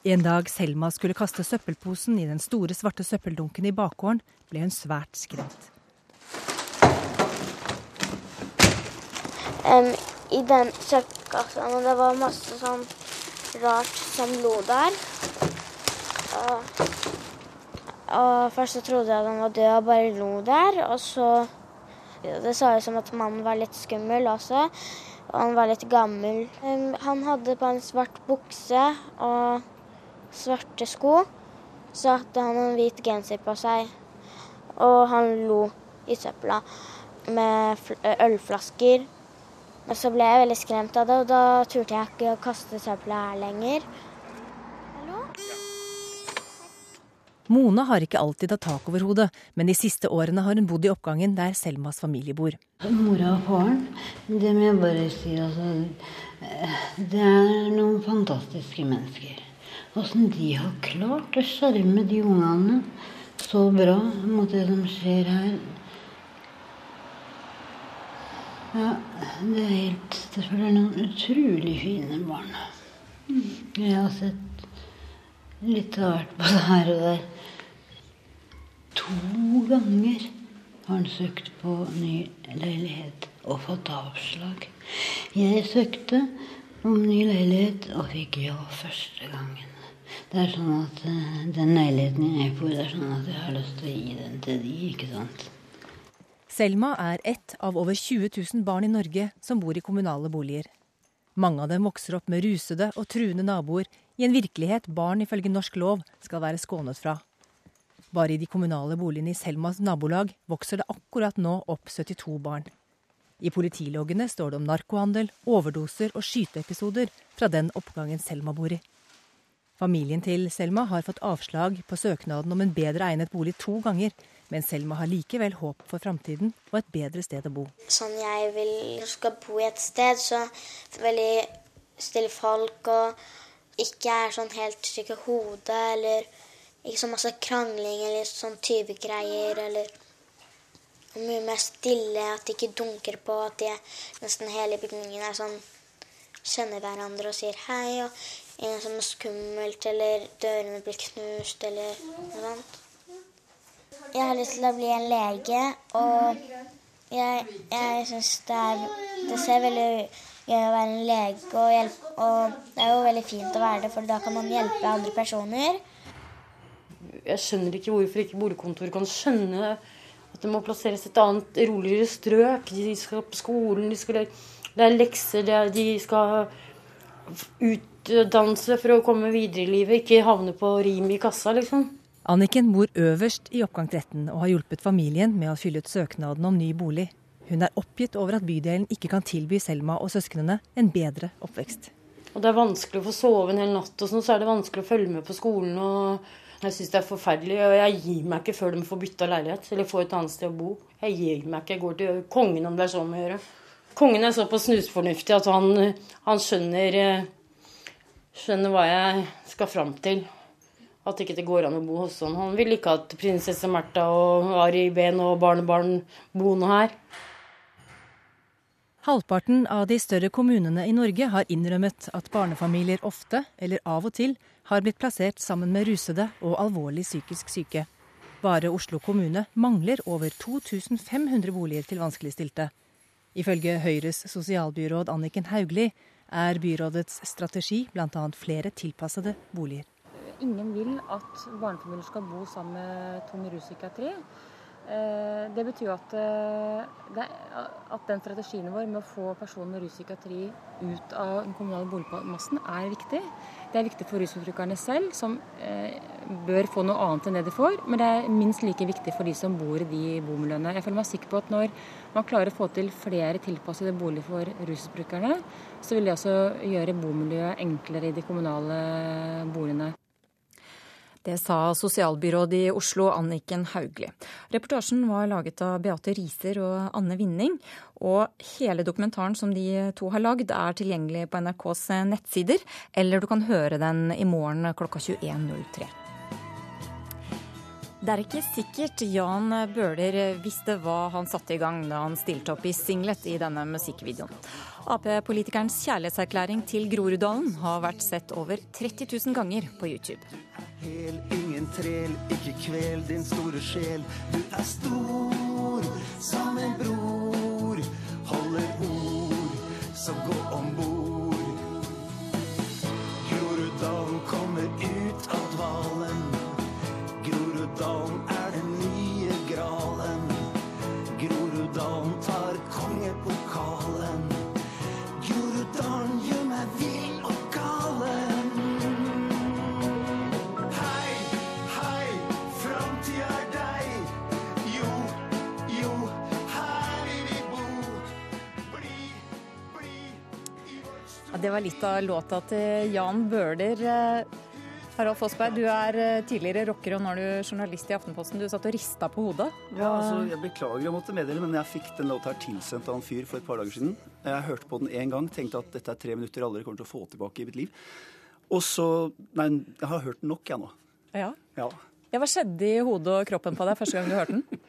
En 0.08 0.24
dag 0.24 0.48
Selma 0.48 0.88
skulle 0.88 1.12
kaste 1.18 1.44
søppelposen 1.44 2.16
i 2.22 2.24
den 2.24 2.40
store, 2.40 2.72
svarte 2.72 3.04
søppeldunken 3.04 3.68
i 3.68 3.74
bakgården, 3.76 4.22
ble 4.48 4.62
hun 4.64 4.72
svært 4.72 5.20
skremt. 5.20 5.68
Um, 9.68 9.92
I 10.32 10.40
den 10.54 10.72
søppelkassa, 10.80 11.68
det 11.84 11.94
var 12.00 12.16
masse 12.16 12.56
sånn 12.64 12.88
rart 13.60 14.02
som 14.16 14.36
lå 14.40 14.56
der. 14.72 15.00
Og, 16.40 16.74
og 18.08 18.34
først 18.56 18.80
så 18.80 18.86
trodde 18.88 19.12
jeg 19.12 19.28
den 19.28 19.44
var 19.44 19.56
død 19.60 19.72
og 19.76 19.88
bare 19.92 20.12
lo 20.16 20.34
der, 20.48 20.84
og 20.88 21.00
så 21.10 21.32
Det 22.22 22.52
så 22.56 22.74
ut 22.76 22.84
som 22.84 22.98
at 23.00 23.12
mannen 23.16 23.44
var 23.46 23.56
litt 23.56 23.76
skummel 23.76 24.28
også, 24.28 24.66
og 25.30 25.36
han 25.38 25.54
var 25.56 25.70
litt 25.70 25.86
gammel. 25.88 26.42
Han 27.04 27.22
hadde 27.24 27.56
på 27.56 27.68
en 27.70 27.80
svart 27.80 28.18
bukse 28.26 28.82
og 29.16 29.62
svarte 30.36 30.88
sko. 30.88 31.22
Så 31.96 32.18
hadde 32.20 32.44
han 32.44 32.58
en 32.60 32.76
hvit 32.78 33.00
genser 33.02 33.40
på 33.42 33.54
seg, 33.58 33.88
og 34.78 35.08
han 35.10 35.32
lo 35.48 35.62
i 36.06 36.14
søpla 36.18 36.60
med 37.32 37.80
ølflasker. 38.20 39.08
Og 39.88 39.96
så 39.98 40.12
ble 40.12 40.28
jeg 40.28 40.44
veldig 40.44 40.58
skremt 40.60 41.00
av 41.00 41.08
det, 41.08 41.16
og 41.22 41.30
da 41.32 41.42
turte 41.64 41.96
jeg 41.96 42.12
ikke 42.12 42.34
å 42.36 42.42
kaste 42.44 42.78
søpla 42.78 43.24
her 43.30 43.40
lenger. 43.40 43.88
Mona 47.50 47.82
har 47.88 48.04
ikke 48.04 48.20
alltid 48.20 48.52
hatt 48.54 48.62
tak 48.62 48.88
over 48.88 49.02
hodet, 49.02 49.26
men 49.58 49.66
de 49.66 49.74
siste 49.74 50.06
årene 50.06 50.44
har 50.46 50.54
hun 50.54 50.68
bodd 50.70 50.84
i 50.86 50.90
oppgangen 50.92 51.32
der 51.34 51.50
Selmas 51.58 51.98
familie 51.98 52.34
bor. 52.38 52.54
Mora 52.94 53.32
og 53.34 53.42
faren, 53.48 53.80
det 54.28 54.52
må 54.54 54.68
jeg 54.68 54.76
bare 54.78 55.06
si, 55.10 55.32
altså 55.34 55.72
Det 57.10 57.24
er 57.26 57.72
noen 57.74 57.98
fantastiske 58.06 58.84
mennesker. 58.86 59.42
Åssen 59.98 60.28
de 60.30 60.52
har 60.60 60.70
klart 60.86 61.34
å 61.34 61.42
skjerme 61.42 62.04
de 62.06 62.20
ungene 62.22 62.78
så 63.42 63.64
bra 63.74 63.96
mot 64.30 64.50
det 64.54 64.62
som 64.68 64.86
skjer 64.86 65.26
her. 65.26 65.58
Ja, 68.78 68.92
det 69.42 69.64
er 69.64 69.72
helt 69.74 70.20
Det 70.36 70.44
er 70.46 70.70
noen 70.70 70.94
utrolig 71.02 71.74
fine 71.82 72.20
barn. 72.28 72.54
Jeg 73.74 73.96
har 73.96 74.10
sett 74.14 74.68
litt 75.66 75.98
av 75.98 76.20
hvert 76.20 76.38
det 76.38 76.64
her 76.68 76.94
og 76.94 77.02
der. 77.08 77.24
To 78.94 79.12
ganger 79.68 80.20
har 80.86 80.96
han 80.96 81.06
søkt 81.06 81.50
på 81.62 81.74
ny 81.94 82.26
leilighet 82.48 83.28
og 83.44 83.60
fått 83.62 83.90
avslag. 83.94 84.66
Jeg 85.36 85.62
søkte 85.70 86.24
om 86.82 86.96
ny 87.04 87.20
leilighet 87.28 87.90
og 87.94 88.10
fikk 88.10 88.40
ja 88.48 88.56
første 88.80 89.30
gangen. 89.30 89.70
Det 90.30 90.42
er 90.42 90.50
sånn 90.50 90.72
at 90.74 91.00
eh, 91.06 91.38
den 91.54 91.72
leiligheten 91.76 92.34
jeg 92.40 92.52
får, 92.58 92.72
det 92.74 92.82
er 92.82 92.90
sånn 92.90 93.14
at 93.14 93.30
jeg 93.30 93.38
har 93.44 93.54
lyst 93.54 93.78
til 93.78 93.90
å 93.90 93.94
gi 93.94 94.18
den 94.18 94.36
til 94.44 94.60
de, 94.64 94.74
ikke 94.90 95.08
sant. 95.12 95.46
Selma 96.50 96.92
er 96.98 97.22
ett 97.24 97.54
av 97.62 97.78
over 97.78 97.94
20 97.94 98.34
000 98.34 98.66
barn 98.66 98.86
i 98.86 98.90
Norge 98.90 99.30
som 99.42 99.62
bor 99.62 99.78
i 99.78 99.84
kommunale 99.86 100.30
boliger. 100.32 100.66
Mange 101.38 101.62
av 101.62 101.70
dem 101.70 101.86
vokser 101.86 102.18
opp 102.18 102.30
med 102.30 102.42
rusede 102.44 102.90
og 102.96 103.06
truende 103.10 103.46
naboer 103.46 103.86
i 104.18 104.26
en 104.26 104.34
virkelighet 104.34 104.90
barn 104.90 105.22
ifølge 105.22 105.52
norsk 105.52 105.78
lov 105.78 106.02
skal 106.26 106.42
være 106.42 106.58
skånet 106.58 106.98
fra. 106.98 107.20
Bare 108.10 108.34
i 108.34 108.40
de 108.42 108.46
kommunale 108.50 108.96
boligene 108.98 109.30
i 109.30 109.38
Selmas 109.38 109.78
nabolag 109.78 110.32
vokser 110.50 110.80
det 110.80 110.88
akkurat 110.90 111.36
nå 111.38 111.60
opp 111.70 111.90
72 111.90 112.38
barn. 112.42 112.64
I 113.40 113.52
politiloggene 113.54 114.26
står 114.28 114.50
det 114.50 114.58
om 114.58 114.66
narkohandel, 114.68 115.30
overdoser 115.48 116.10
og 116.18 116.24
skyteepisoder 116.26 117.12
fra 117.38 117.48
den 117.48 117.70
oppgangen 117.78 118.20
Selma 118.20 118.52
bor 118.56 118.74
i. 118.74 118.80
Familien 119.80 120.20
til 120.20 120.50
Selma 120.52 120.84
har 120.90 121.06
fått 121.06 121.22
avslag 121.24 121.78
på 121.88 121.96
søknaden 121.96 122.52
om 122.52 122.60
en 122.60 122.74
bedre 122.76 123.06
egnet 123.14 123.30
bolig 123.32 123.54
to 123.62 123.78
ganger, 123.80 124.12
men 124.50 124.66
Selma 124.66 124.98
har 124.98 125.08
likevel 125.08 125.54
håp 125.62 125.86
for 125.88 126.02
framtiden 126.02 126.52
og 126.72 126.82
et 126.82 126.90
bedre 126.92 127.22
sted 127.24 127.46
å 127.48 127.54
bo. 127.54 127.64
Sånn 127.88 128.12
jeg 128.18 128.50
vil 128.58 129.06
skal 129.08 129.38
bo 129.40 129.62
i 129.62 129.68
et 129.70 129.80
sted, 129.80 130.20
så 130.20 130.42
veldig 131.00 131.46
stille 131.96 132.28
folk 132.34 132.90
og 132.92 133.80
ikke 133.80 134.18
er 134.26 134.36
sånn 134.36 134.52
helt 134.58 134.84
syk 134.84 135.14
i 135.14 135.20
hodet, 135.22 135.80
eller 135.94 136.26
ikke 136.84 137.00
så 137.00 137.10
masse 137.10 137.32
krangling 137.44 138.04
eller 138.06 138.28
sånn 138.28 138.56
tyvegreier, 138.64 139.58
eller 139.66 139.90
mye 141.18 141.40
mer 141.44 141.58
stille, 141.60 142.22
at 142.36 142.46
de 142.46 142.54
ikke 142.54 142.72
dunker 142.78 143.18
på, 143.24 143.36
at 143.44 143.58
de 143.60 143.72
nesten 144.22 144.50
hele 144.52 144.78
bygningen 144.80 145.26
er 145.26 145.36
sånn 145.36 145.56
kjenner 146.40 146.80
hverandre 146.80 147.32
og 147.32 147.36
sier 147.36 147.56
hei, 147.66 148.00
og 148.04 148.64
en 148.64 148.80
som 148.80 148.96
er 148.96 149.04
skummelt, 149.04 149.86
eller 149.90 150.26
dørene 150.42 150.80
blir 150.86 150.98
knust, 151.04 151.66
eller 151.68 152.00
noe 152.06 152.44
sånt. 152.46 152.78
Jeg 154.14 154.24
har 154.26 154.38
lyst 154.38 154.56
til 154.56 154.66
å 154.66 154.74
bli 154.74 154.88
en 154.90 155.06
lege, 155.10 155.60
og 155.98 156.40
jeg, 157.10 157.46
jeg 157.70 158.04
syns 158.06 158.30
det 158.46 158.56
er 158.56 158.82
Det 159.28 159.36
ser 159.42 159.60
veldig 159.64 159.86
gøy 160.46 160.56
å 160.56 160.72
være 160.72 160.84
en 160.86 161.06
lege, 161.06 161.46
og, 161.52 161.70
hjelpe, 161.74 162.12
og 162.24 162.74
det 162.74 162.84
er 162.84 162.92
jo 162.94 163.06
veldig 163.06 163.24
fint 163.26 163.56
å 163.58 163.62
være 163.62 163.82
det, 163.84 163.90
for 163.94 164.08
da 164.08 164.18
kan 164.24 164.34
man 164.38 164.48
hjelpe 164.50 164.94
andre 164.94 165.12
personer. 165.14 165.80
Jeg 167.26 167.42
skjønner 167.42 167.76
ikke 167.76 167.92
hvorfor 167.94 168.22
ikke 168.22 168.40
boligkontoret 168.40 168.94
kan 168.94 169.08
skjønne 169.08 169.74
at 170.30 170.42
det 170.42 170.50
må 170.50 170.62
plasseres 170.64 171.04
et 171.08 171.18
annet, 171.20 171.58
roligere 171.68 172.08
strøk. 172.08 172.70
De 172.72 172.94
skal 172.96 173.24
på 173.26 173.38
skolen, 173.38 173.90
de 173.90 173.98
skal 173.98 174.24
lære 174.78 174.96
lekser, 174.96 175.46
de 175.74 175.86
skal 176.00 176.46
utdanse 177.60 178.78
for 178.80 178.96
å 178.96 179.04
komme 179.06 179.32
videre 179.34 179.66
i 179.66 179.70
livet, 179.70 180.02
ikke 180.02 180.24
havne 180.26 180.54
på 180.56 180.74
rim 180.86 181.10
i 181.10 181.18
kassa, 181.22 181.54
liksom. 181.56 181.88
Anniken 182.30 182.68
bor 182.72 182.90
øverst 182.94 183.48
i 183.56 183.62
oppgang 183.64 183.88
13 183.88 184.28
og 184.28 184.42
har 184.42 184.52
hjulpet 184.52 184.82
familien 184.84 185.32
med 185.34 185.50
å 185.50 185.58
fylle 185.58 185.80
ut 185.80 185.88
søknaden 185.90 186.44
om 186.46 186.58
ny 186.58 186.70
bolig. 186.76 187.08
Hun 187.50 187.64
er 187.66 187.72
oppgitt 187.80 188.14
over 188.20 188.36
at 188.38 188.44
bydelen 188.46 188.84
ikke 188.92 189.10
kan 189.10 189.24
tilby 189.26 189.58
Selma 189.58 189.96
og 189.98 190.12
søsknene 190.12 190.60
en 190.78 190.90
bedre 190.94 191.32
oppvekst. 191.42 191.90
Og 192.30 192.44
Det 192.44 192.46
er 192.46 192.54
vanskelig 192.60 193.00
å 193.00 193.06
få 193.08 193.14
sove 193.14 193.50
en 193.50 193.58
hel 193.58 193.72
natt, 193.74 193.96
og 193.96 194.06
sånn, 194.06 194.22
så 194.22 194.36
er 194.36 194.42
det 194.42 194.50
vanskelig 194.52 194.84
å 194.84 194.90
følge 194.92 195.10
med 195.16 195.26
på 195.26 195.34
skolen. 195.34 195.74
og 195.78 196.20
Jeg 196.60 196.74
syns 196.76 196.90
det 196.92 196.98
er 196.98 197.06
forferdelig, 197.08 197.56
og 197.64 197.72
jeg 197.72 198.00
gir 198.04 198.24
meg 198.28 198.42
ikke 198.42 198.52
før 198.58 198.74
de 198.74 198.82
får 198.84 198.98
bytta 199.00 199.28
leilighet 199.30 199.68
eller 199.72 199.86
får 199.88 200.02
et 200.02 200.10
annet 200.18 200.32
sted 200.34 200.50
å 200.50 200.56
bo. 200.58 200.74
Jeg 201.00 201.14
gir 201.16 201.46
meg 201.48 201.62
ikke. 201.62 201.72
Jeg 201.72 201.82
går 201.84 201.94
til 201.96 202.18
kongen 202.34 202.68
om 202.68 202.76
det 202.76 202.84
er 202.84 202.92
sånn 202.92 203.14
å 203.16 203.20
gjøre. 203.22 203.38
Kongen 203.96 204.26
er 204.28 204.34
såpass 204.36 204.66
snusfornuftig 204.68 205.34
at 205.38 205.48
han, 205.48 205.94
han 206.26 206.42
skjønner, 206.44 206.98
skjønner 208.42 208.74
hva 208.74 208.84
jeg 208.90 209.24
skal 209.54 209.72
fram 209.72 209.94
til. 210.04 210.20
At 211.08 211.24
ikke 211.24 211.38
det 211.38 211.46
går 211.48 211.70
an 211.70 211.78
å 211.78 211.82
bo 211.86 212.02
hos 212.02 212.20
han. 212.26 212.36
Han 212.36 212.52
vil 212.60 212.76
ikke 212.76 212.92
at 212.98 213.16
prinsesse 213.16 213.68
Märtha 213.72 214.04
og 214.12 214.52
Ari 214.66 214.90
Behn 214.92 215.22
og 215.24 215.38
barnebarn 215.40 216.02
bo 216.36 216.52
noe 216.60 216.74
her. 216.74 216.94
Halvparten 219.02 219.62
av 219.66 219.86
de 219.88 219.96
større 219.96 220.28
kommunene 220.28 220.82
i 220.84 220.90
Norge 220.92 221.30
har 221.32 221.46
innrømmet 221.48 222.10
at 222.12 222.26
barnefamilier 222.34 223.00
ofte, 223.08 223.46
eller 223.56 223.80
av 223.88 224.04
og 224.04 224.12
til, 224.18 224.34
har 224.68 224.82
blitt 224.84 224.98
plassert 225.00 225.40
sammen 225.40 225.72
med 225.72 225.86
rusede 225.88 226.26
og 226.44 226.58
alvorlig 226.60 227.06
psykisk 227.06 227.48
syke. 227.48 227.86
Bare 228.42 228.68
Oslo 228.68 229.00
kommune 229.00 229.46
mangler 229.56 230.02
over 230.04 230.28
2500 230.44 231.48
boliger 231.48 231.88
til 231.88 232.02
vanskeligstilte. 232.02 232.68
Ifølge 233.40 233.78
Høyres 233.80 234.20
sosialbyråd 234.34 235.08
Anniken 235.08 235.48
Hauglie 235.48 235.94
er 236.28 236.60
byrådets 236.60 237.22
strategi 237.24 237.86
bl.a. 237.94 238.28
flere 238.36 238.68
tilpassede 238.68 239.32
boliger. 239.56 239.88
Ingen 240.44 240.74
vil 240.76 240.92
at 241.08 241.48
barnefamilier 241.56 242.04
skal 242.04 242.28
bo 242.28 242.44
sammen 242.44 242.76
med 242.76 243.24
tung 243.32 243.48
ruspsykiatri. 243.48 244.12
Eh, 244.90 245.44
det 245.54 245.62
betyr 245.68 245.92
at, 245.92 246.14
at 247.94 248.08
den 248.08 248.22
strategien 248.22 248.70
vår 248.74 248.88
med 248.88 248.98
å 248.98 249.06
få 249.06 249.34
personer 249.38 249.76
med 249.76 249.84
ruspsykiatri 249.84 250.48
ut 250.80 251.14
av 251.14 251.44
den 251.44 251.54
kommunale 251.54 251.86
boligmassen 251.90 252.58
er 252.64 252.88
viktig. 252.90 253.20
Det 253.70 253.78
er 253.78 253.86
viktig 253.86 254.08
for 254.10 254.18
rusutbrukerne 254.22 254.74
selv, 254.80 255.12
som 255.14 255.36
eh, 255.62 255.94
bør 256.48 256.66
få 256.74 256.82
noe 256.88 256.98
annet 257.06 257.30
enn 257.30 257.38
det 257.38 257.44
de 257.46 257.54
får. 257.54 257.78
Men 257.86 258.02
det 258.02 258.10
er 258.16 258.28
minst 258.34 258.66
like 258.66 258.90
viktig 258.90 259.14
for 259.14 259.30
de 259.30 259.36
som 259.38 259.54
bor 259.60 259.78
i 259.78 259.86
de 259.92 260.18
bomiljøene. 260.26 260.74
Jeg 260.74 260.86
føler 260.88 260.98
meg 260.98 261.10
sikker 261.12 261.30
på 261.30 261.42
at 261.44 261.54
når 261.54 261.70
man 262.16 262.26
klarer 262.26 262.50
å 262.50 262.58
få 262.58 262.70
til 262.74 262.90
flere 262.90 263.38
tilpassede 263.46 263.94
boliger 263.94 264.26
for 264.26 264.66
rusbrukerne, 264.72 265.38
så 265.78 265.94
vil 265.94 266.10
det 266.10 266.18
også 266.18 266.36
gjøre 266.66 266.98
bomiljøet 266.98 267.62
enklere 267.62 268.10
i 268.10 268.16
de 268.18 268.26
kommunale 268.26 268.82
boligene. 269.54 269.92
Det 271.22 271.36
sa 271.38 271.74
sosialbyråd 271.74 272.54
i 272.54 272.70
Oslo 272.70 273.10
Anniken 273.12 273.66
Hauglie. 273.74 274.12
Reportasjen 274.48 275.02
var 275.08 275.26
laget 275.26 275.60
av 275.60 275.82
Beate 275.84 276.14
Riser 276.16 276.56
og 276.64 276.96
Anne 276.96 277.18
Winning. 277.20 277.58
Og 278.00 278.46
hele 278.56 278.86
dokumentaren 278.88 279.36
som 279.36 279.52
de 279.52 279.92
to 280.00 280.08
har 280.14 280.24
lagd 280.24 280.48
er 280.48 280.78
tilgjengelig 280.80 281.26
på 281.28 281.42
NRKs 281.44 281.84
nettsider, 282.08 282.64
eller 282.96 283.20
du 283.20 283.28
kan 283.28 283.44
høre 283.50 283.76
den 283.82 284.06
i 284.16 284.24
morgen 284.24 284.72
klokka 284.72 285.02
21.03. 285.10 285.90
Det 288.00 288.14
er 288.14 288.24
ikke 288.24 288.40
sikkert 288.54 289.02
Jan 289.04 289.52
Bøhler 289.74 290.38
visste 290.40 290.78
hva 290.80 291.10
han 291.12 291.28
satte 291.28 291.52
i 291.52 291.60
gang 291.60 291.82
da 291.84 292.00
han 292.06 292.16
stilte 292.16 292.54
opp 292.54 292.64
i 292.64 292.72
singlet 292.72 293.28
i 293.28 293.36
denne 293.36 293.66
musikkvideoen. 293.68 294.32
Ap-politikerens 294.88 295.74
kjærlighetserklæring 295.84 296.62
til 296.66 296.86
Groruddalen 296.90 297.52
har 297.60 297.82
vært 297.84 298.00
sett 298.04 298.32
over 298.32 298.60
30 298.72 299.06
000 299.12 299.34
ganger 299.36 299.66
på 299.80 299.90
YouTube. 299.90 300.40
Hel, 300.80 301.18
ingen 301.36 301.68
trel, 301.76 302.14
ikke 302.32 302.54
kvel 302.64 303.04
din 303.08 303.24
store 303.24 303.60
sjel. 303.60 304.04
Du 304.32 304.40
er 304.40 304.64
stor 304.64 305.90
som 306.20 306.58
en 306.58 306.74
bror. 306.80 307.82
Holder 308.30 308.70
ord, 308.86 309.58
så 309.94 310.16
gå 310.24 310.38
om 310.56 310.72
bord. 310.78 311.36
Groruddalen 313.28 314.24
kommer 314.26 314.72
ut 314.80 314.99
var 341.60 341.64
litt 341.64 341.82
av 341.84 342.02
låta 342.02 342.38
til 342.48 342.94
Jan 342.94 343.26
Bøhler. 343.28 343.80
Eh, 343.84 344.36
Harald 344.96 345.18
Fossberg, 345.20 345.58
du 345.58 345.66
er 345.68 345.96
eh, 346.00 346.20
tidligere 346.24 346.62
rocker 346.70 346.94
og 346.96 347.02
nå 347.04 347.10
er 347.12 347.18
du 347.20 347.50
journalist 347.50 347.90
i 347.90 347.96
Aftenposten. 347.98 348.40
Du 348.40 348.46
satt 348.48 348.64
og 348.64 348.72
rista 348.72 349.10
på 349.12 349.26
hodet. 349.26 349.50
Ja, 349.76 349.90
altså, 349.98 350.22
Jeg 350.30 350.40
beklager 350.40 350.88
å 350.88 350.94
måtte 350.94 351.12
meddele, 351.16 351.42
men 351.44 351.58
jeg 351.58 351.68
fikk 351.74 351.90
den 351.98 352.08
låta 352.08 352.32
her 352.32 352.38
tilsendt 352.40 352.88
av 352.88 352.96
en 352.96 353.04
fyr 353.04 353.28
for 353.28 353.42
et 353.42 353.44
par 353.48 353.60
dager 353.60 353.76
siden. 353.76 353.92
Jeg 354.24 354.46
hørte 354.48 354.70
på 354.70 354.80
den 354.80 354.88
én 355.02 355.12
gang, 355.12 355.28
tenkte 355.28 355.60
at 355.60 355.68
dette 355.76 355.92
er 355.92 356.00
tre 356.00 356.16
minutter 356.16 356.40
jeg 356.40 356.48
aldri 356.48 356.64
kommer 356.64 356.80
til 356.80 356.88
å 356.88 356.92
få 356.94 357.04
tilbake 357.12 357.44
i 357.44 357.48
mitt 357.50 357.60
liv. 357.60 357.84
Og 358.48 358.64
så 358.64 358.88
Nei, 359.36 359.50
jeg 359.82 359.92
har 359.92 360.04
hørt 360.06 360.24
den 360.24 360.32
nok, 360.32 360.44
jeg 360.48 360.64
nå. 360.64 360.72
Ja. 361.12 361.30
Ja. 361.60 361.68
ja, 362.08 362.22
Hva 362.22 362.30
skjedde 362.38 362.70
i 362.70 362.80
hodet 362.88 363.18
og 363.18 363.28
kroppen 363.34 363.58
på 363.58 363.68
deg 363.68 363.76
første 363.82 364.00
gang 364.00 364.08
du 364.08 364.16
hørte 364.16 364.40
den? 364.40 364.64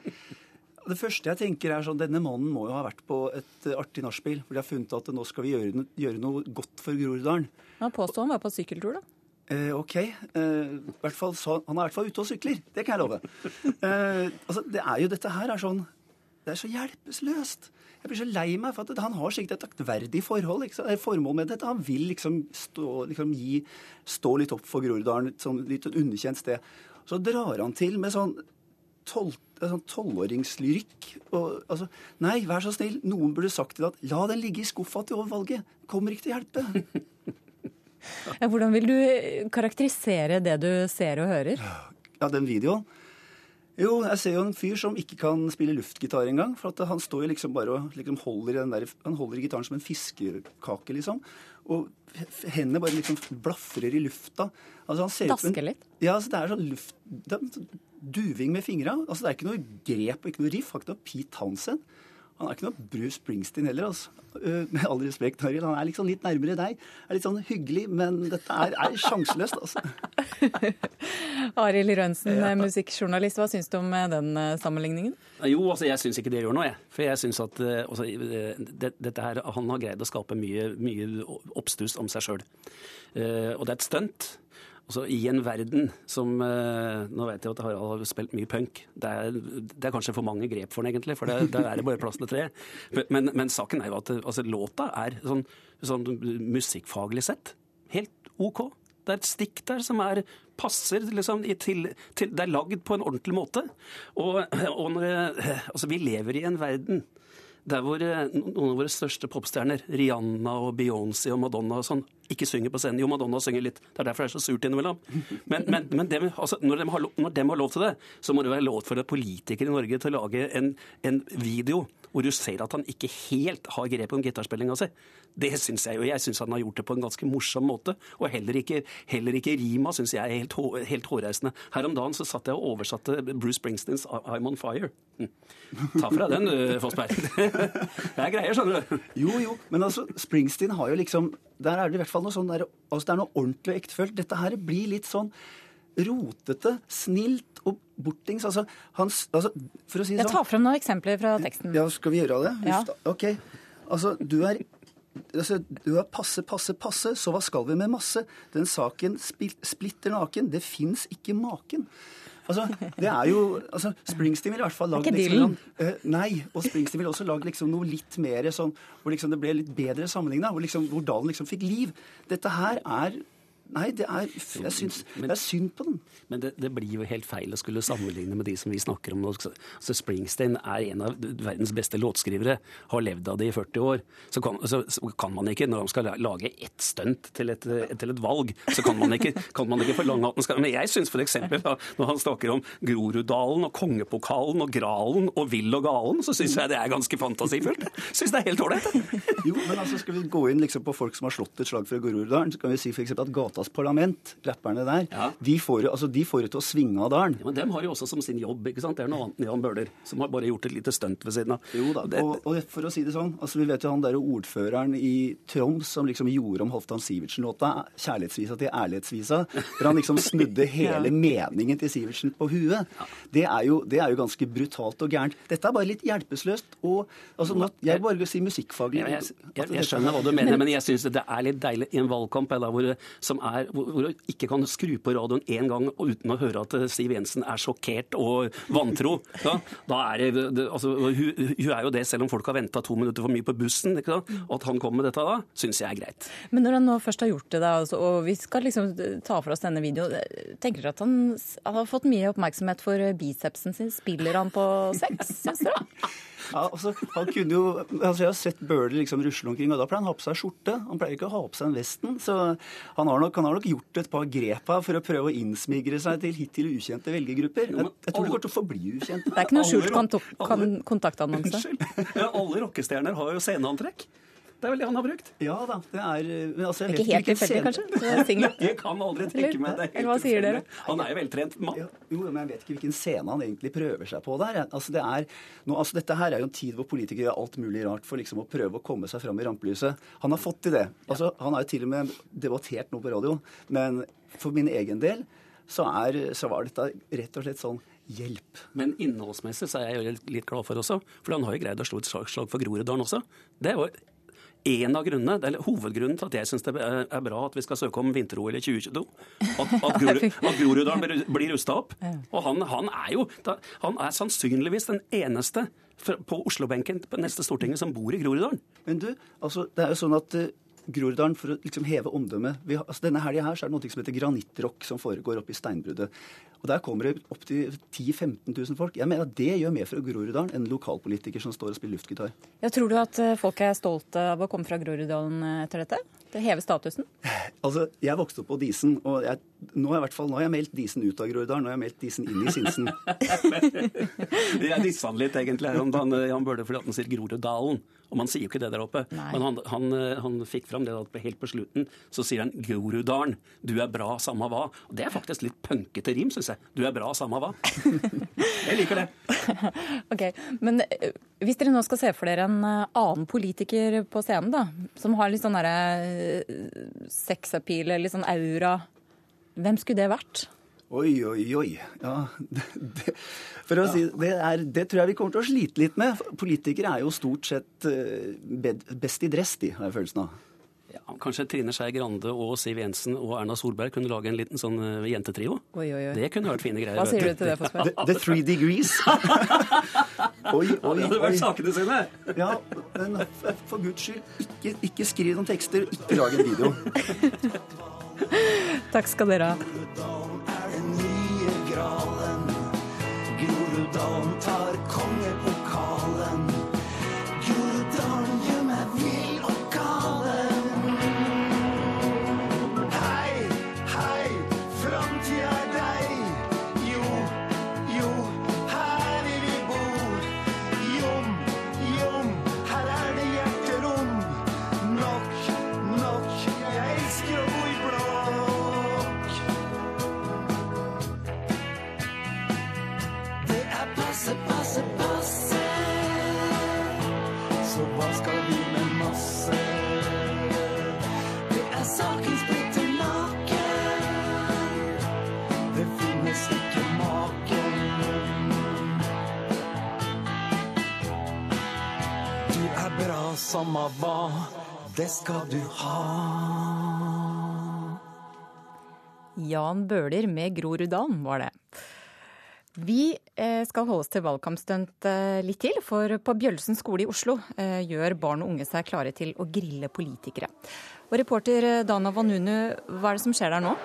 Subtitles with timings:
[0.89, 4.01] Det første jeg tenker er sånn, Denne mannen må jo ha vært på et artig
[4.05, 4.41] nachspiel.
[4.47, 7.47] For de har funnet at nå skal vi gjøre, no- gjøre noe godt for Groruddalen.
[7.79, 9.03] Han påstår han var på sykkeltur, da.
[9.51, 9.95] Eh, OK.
[9.97, 12.61] Eh, fall, så, han er i hvert fall ute og sykler.
[12.73, 13.21] Det kan jeg love.
[13.81, 15.83] Eh, altså, det er jo dette her er sånn
[16.45, 17.71] Det er så hjelpeløst.
[18.01, 20.65] Jeg blir så lei meg for at han har sikkert et aktverdig forhold?
[20.65, 21.67] Eh, formål med dette.
[21.69, 23.59] Han vil liksom stå, liksom gi,
[24.09, 26.63] stå litt opp for Groruddalen, sånn litt underkjent sted.
[27.05, 28.33] Så drar han til med sånn
[29.09, 31.09] tolv- sånn tolvåringslyrikk.
[31.31, 31.87] og, altså,
[32.19, 35.03] nei, vær så snill, noen burde sagt til deg at la den ligge i skuffa
[35.05, 35.65] til over valget.
[35.87, 36.65] Kommer ikke til å hjelpe.
[38.41, 38.95] Ja, hvordan vil du
[39.53, 41.59] karakterisere det du ser og hører?
[42.17, 42.81] Ja, den videoen.
[43.77, 46.55] Jo, jeg ser jo en fyr som ikke kan spille luftgitar engang.
[46.59, 49.65] For at han står jo liksom bare og liksom holder den der, han holder gitaren
[49.67, 51.21] som en fiskekake, liksom.
[51.71, 51.89] Og
[52.51, 54.49] hendene bare liksom blafrer i lufta.
[54.85, 55.87] Altså, han ser Dasker litt?
[56.03, 56.93] Ja, altså, det er sånn luft...
[57.07, 58.95] Det er sånn duving med fingra.
[59.05, 60.71] Altså, det er ikke noe grep og ikke noe riff.
[60.73, 61.83] Har ikke noe Pete Townsend.
[62.41, 64.09] Han er ikke noe Bruce Springsteen heller, altså.
[64.39, 65.65] Eh, Med all respekt, Arild.
[65.67, 66.79] Han er liksom litt nærmere deg.
[67.05, 69.83] Er litt sånn hyggelig, men dette er, er sjanseløst, altså.
[71.61, 75.13] Arild Rønsen, musikkjournalist, hva syns du om eh, den eh, sammenligningen?
[75.51, 76.79] Jo, altså jeg syns ikke det gjør noe, jeg.
[76.95, 81.09] For jeg syns at altså, det, dette her, han har greid å skape mye, mye
[81.57, 82.43] oppstuss om seg sjøl.
[82.43, 84.31] og det er et stunt.
[84.91, 88.81] Altså, I en verden som eh, Nå vet jeg at Harald har spilt mye punk.
[88.91, 89.37] Det er,
[89.71, 92.01] det er kanskje for mange grep for den, egentlig, for det, der er det bare
[92.01, 92.49] plass til tre.
[93.07, 95.45] Men, men, saken er jo at altså, låta er sånn,
[95.79, 96.03] sånn
[96.51, 97.53] musikkfaglig sett
[97.95, 98.65] helt OK.
[99.07, 100.25] Det er et stikk der som er
[100.59, 101.87] passer liksom, til,
[102.19, 103.63] til Det er lagd på en ordentlig måte.
[104.19, 104.43] Og,
[104.75, 105.07] og når,
[105.71, 107.05] altså, vi lever i en verden
[107.69, 112.03] der hvor eh, noen av våre største popstjerner, Rihanna og Beyoncé og Madonna og sånn,
[112.33, 113.01] ikke synger på scenen.
[113.03, 113.79] Jo, Madonna synger litt.
[113.83, 114.99] Det er derfor det er så surt innimellom.
[115.51, 118.35] Men, men, men dem, altså, når, de har, når de har lov til det, så
[118.35, 120.73] må det være lov for politikere i Norge til å lage en,
[121.07, 124.87] en video hvor du ser at han ikke helt har grep om gitarspillinga si.
[125.31, 126.03] Det syns jeg jo.
[126.03, 127.95] Jeg syns han har gjort det på en ganske morsom måte.
[128.19, 130.55] Og heller ikke, heller ikke rima syns jeg er helt,
[130.89, 131.53] helt hårreisende.
[131.75, 134.91] Her om dagen så satt jeg og oversatte Bruce Springsteens I'm On Fire.
[135.21, 135.29] Hm.
[136.01, 137.15] Ta fra den, du, Fossberg.
[138.15, 139.07] Det er greier, skjønner du.
[139.23, 142.33] Jo, jo, men altså, Springsteen har jo liksom Der er det i hvert fall noe
[142.35, 144.15] sånn der, altså, Det er noe ordentlig og ektefølt.
[144.17, 145.31] Dette her blir litt sånn
[145.99, 148.45] rotete, snilt og bortings.
[148.47, 148.65] Altså,
[148.99, 149.51] hans, altså,
[149.91, 151.73] for å si det Jeg sånn tar frem noen eksempler fra teksten.
[151.75, 152.53] Ja, skal vi gjøre det?
[152.71, 152.83] Ja.
[153.09, 153.31] Ok.
[153.89, 154.63] Altså, du er
[155.35, 158.21] Altså, du er passe, passe, passe, så hva skal vi med masse?
[158.53, 161.83] Den saken splitter naken, det fins ikke maken.
[162.51, 163.41] Altså, det er jo
[163.71, 167.47] altså, Springsteen ville i hvert fall lagd liksom, eh, Nei, og Springsteen ville også lagd
[167.47, 171.05] liksom noe litt mer sånn Hvor liksom det ble litt bedre sammenligna, hvor, liksom, hvor
[171.05, 171.93] dalen liksom fikk liv.
[172.29, 173.15] Dette her er
[173.71, 175.99] Nei, det er Jeg syns det er synd på den.
[176.31, 179.15] Men det, det blir jo helt feil å skulle sammenligne med de som vi snakker
[179.15, 179.31] om nå.
[179.31, 182.57] Altså, Springsteen er en av verdens beste låtskrivere,
[182.91, 184.03] har levd av det i 40 år.
[184.33, 187.63] Så kan, så, så kan man ikke, når man skal lage ett stunt til et,
[187.63, 190.73] til et valg, så kan man ikke, kan man ikke forlange at den skal Men
[190.73, 191.37] jeg syns f.eks.
[191.99, 196.57] når han snakker om Groruddalen og Kongepokalen og Gralen og Vill og Galen, så syns
[196.59, 197.87] jeg det er ganske fantasifullt.
[198.11, 198.89] Syns det er helt ålreit.
[199.47, 201.87] Jo, men altså skal vi gå inn liksom på folk som har slått et slag
[201.89, 203.15] for Groruddalen, så kan vi si f.eks.
[203.15, 203.31] at
[203.61, 205.05] Gatas Parlament, rapperne der,
[205.43, 207.35] de, får, altså, de får det til å svinge av dalen.
[207.39, 208.97] Ja, men dem har jo også som sin jobb, ikke sant.
[208.97, 211.35] Det er noe annet enn Jan Bøhler, som har bare gjort et lite stunt ved
[211.35, 211.59] siden av.
[211.77, 214.01] Jo da, Det- og, og for å si det sånn, altså vi vet jo han
[214.01, 219.41] der ordføreren i Troms som liksom gjorde om Halvdan Sivertsen-låta, kjærlighetsvisa til ærlighetsvisa,
[219.77, 222.87] hvor han liksom snudde hele meningen til Sivertsen på huet.
[223.31, 225.37] Det er, jo, det er jo ganske brutalt og gærent.
[225.51, 226.79] Dette er bare litt hjelpeløst.
[226.87, 227.05] Og
[227.37, 230.57] altså, nå, jeg bare vil si musikkfaglig Ja, jeg, jeg, jeg skjønner hva du mener,
[230.57, 232.87] men jeg syns det er litt deilig i en valgkamp eller hvor,
[233.23, 236.75] som er, hvor, du ikke kan skru på radioen én gang uten å høre at
[236.77, 239.17] eh, Siv Jensen er sjokkert og vantro.
[239.43, 239.57] Da,
[239.89, 242.97] da er det, altså, hun, hun er jo det selv om folk har venta to
[242.99, 243.99] minutter for mye på bussen.
[244.01, 246.29] Og at han kommer med dette da, syns jeg er greit.
[246.51, 248.93] Men når han nå først har gjort det, da, altså, og vi skal liksom
[249.25, 250.17] ta for oss denne videoen,
[250.61, 251.11] tenker dere at han
[251.63, 253.91] han har fått mye oppmerksomhet for bicepsen sin?
[253.93, 254.65] Spiller han på
[254.97, 255.85] sex, syns dere?
[256.51, 257.63] Ja, altså, han kunne jo,
[258.01, 260.25] altså Jeg har sett Bøhler liksom rusle omkring, og da pleier han å ha på
[260.25, 260.75] seg skjorte.
[260.89, 262.17] Han pleier ikke å ha på seg en vesten.
[262.19, 262.35] Så
[262.97, 265.35] han har nok, han har nok gjort et par grep her for å prøve å
[265.41, 267.69] innsmigre seg til hittil ukjente velgergrupper.
[267.71, 269.29] Jeg, jeg tror det kommer til å forbli ukjent.
[269.29, 271.53] Det er ikke noe skjult kontaktannonse?
[271.61, 271.85] Unnskyld.
[272.17, 274.07] Ja, alle rockestjerner har jo sceneantrekk.
[274.61, 275.29] Det er vel det han har brukt?
[275.41, 275.75] Ja da.
[275.89, 276.27] det er...
[276.53, 277.85] Men altså, jeg Ikke helt tilfeldig, kanskje?
[277.95, 278.35] Det.
[278.67, 279.87] Jeg kan aldri tenke meg det.
[279.89, 280.61] er Eller hva sier dere?
[280.85, 281.79] Han er jo veltrent mann.
[281.81, 284.61] Ja, jo, men jeg vet ikke hvilken scene han egentlig prøver seg på der.
[284.67, 285.25] Altså, det er,
[285.65, 288.21] nå, altså, dette her er jo en tid hvor politikere gjør alt mulig rart for
[288.21, 290.05] liksom å prøve å komme seg fram i rampelyset.
[290.21, 290.85] Han har fått til det.
[291.09, 292.13] Altså, han har jo til og med
[292.45, 293.39] debattert noe på radio.
[293.73, 294.03] Men
[294.37, 295.25] for min egen del
[295.71, 297.81] så, er, så var dette rett og slett sånn
[298.11, 298.61] hjelp.
[298.75, 301.61] Men innholdsmessig så er jeg jo litt- litt glad for også, for han har jo
[301.63, 303.21] greid å slå et slag, slag for Groruddalen også.
[303.61, 303.93] Det var
[304.63, 307.63] en av grunnene, eller hovedgrunnen til at jeg syns det er er bra at vi
[307.65, 309.03] skal søke om vinter-OL i 2022.
[309.41, 311.95] At, at, Grorud, at Groruddalen blir, blir rusta opp.
[312.31, 313.27] Og han, han er jo
[313.81, 315.67] han er sannsynligvis den eneste
[316.01, 318.61] på Oslo-benken på neste Stortinget som bor i Groruddalen.
[318.87, 320.51] Men du, altså, det er jo sånn at eh,
[320.91, 324.01] Groruddalen, for å liksom heve omdømmet altså, Denne helga her så er det noe som
[324.01, 326.09] heter granittrock som foregår oppe i steinbruddet.
[326.61, 328.97] Og der kommer det opptil 10 000-15 000 folk.
[328.99, 332.33] Jeg mener at Det gjør mer for Groruddalen enn lokalpolitiker som står og spiller luftgitar.
[332.61, 335.85] Jeg tror du at eh, folk er stolte av å komme fra Groruddalen eh, etter
[335.85, 336.01] dette?
[336.31, 337.07] Det hever statusen?
[337.61, 339.37] Altså, Jeg vokste opp på Disen, og jeg,
[339.77, 341.61] nå, har jeg, nå har jeg meldt Disen ut av Groruddalen.
[341.61, 342.89] Nå har jeg meldt Disen inn i Sinsen.
[344.61, 345.69] Jeg disser han litt, egentlig.
[345.75, 347.77] Han, han, han burde fordi at han sier Groruddalen.
[348.11, 349.05] Og man sier jo ikke det der oppe.
[349.15, 349.29] Nei.
[349.31, 349.93] Men han, han,
[350.25, 353.37] han fikk fram det at helt på slutten så sier han Groruddalen.
[353.63, 354.65] Du er bra, samme hva.
[354.89, 356.50] Og det er faktisk litt punkete rim, syns jeg.
[356.77, 357.51] Du er bra, samme hva.
[358.67, 359.07] jeg liker det.
[360.13, 360.23] Ok,
[360.63, 361.11] Men eh,
[361.43, 364.65] hvis dere nå skal se for dere en eh, annen politiker på scenen, da,
[364.99, 365.75] som har litt sånn derre
[366.07, 366.65] eh,
[367.11, 368.77] sexappeal, litt sånn aura,
[369.59, 370.45] hvem skulle det vært?
[370.91, 371.69] Oi, oi, oi.
[372.03, 372.15] Ja,
[372.55, 373.15] det, det,
[373.67, 376.19] for å si, det, er, det tror jeg vi kommer til å slite litt med.
[376.39, 380.39] Politikere er jo stort sett bed- best i dress, de, har jeg følelsen av.
[380.91, 384.59] Ja, kanskje Trine Skei Grande og Siv Jensen og Erna Solberg kunne lage en liten
[384.59, 385.55] sånn eh, jentetrio?
[385.77, 386.15] Oi, oi, oi.
[386.17, 386.99] Det kunne vært fine greier.
[386.99, 387.91] Hva sier du til det, Fossberg?
[387.91, 388.91] The, the Three Degrees.
[390.57, 391.39] oi, oi, det hadde vært oi.
[391.39, 392.01] sakene sine.
[392.41, 392.49] Ja,
[392.97, 393.21] men
[393.69, 396.73] for guds skyld, ikke, ikke skriv noen tekster, ikke lag en video.
[398.95, 399.55] Takk skal dere ha.
[400.57, 402.45] er den nye gralen.
[403.39, 405.20] Groruddalen tar kongepokalen.
[453.71, 454.31] Bra, samme hva.
[454.95, 455.95] Det skal du ha.
[459.35, 461.51] Jan Bøhler med Groruddalen, var det.
[462.75, 467.07] Vi eh, skal holde oss til valgkampstunt eh, litt til, for på Bjølsen skole i
[467.09, 470.47] Oslo eh, gjør barn og unge seg klare til å grille politikere.
[471.09, 473.75] Og reporter Dana Vanunu, hva er det som skjer der nå?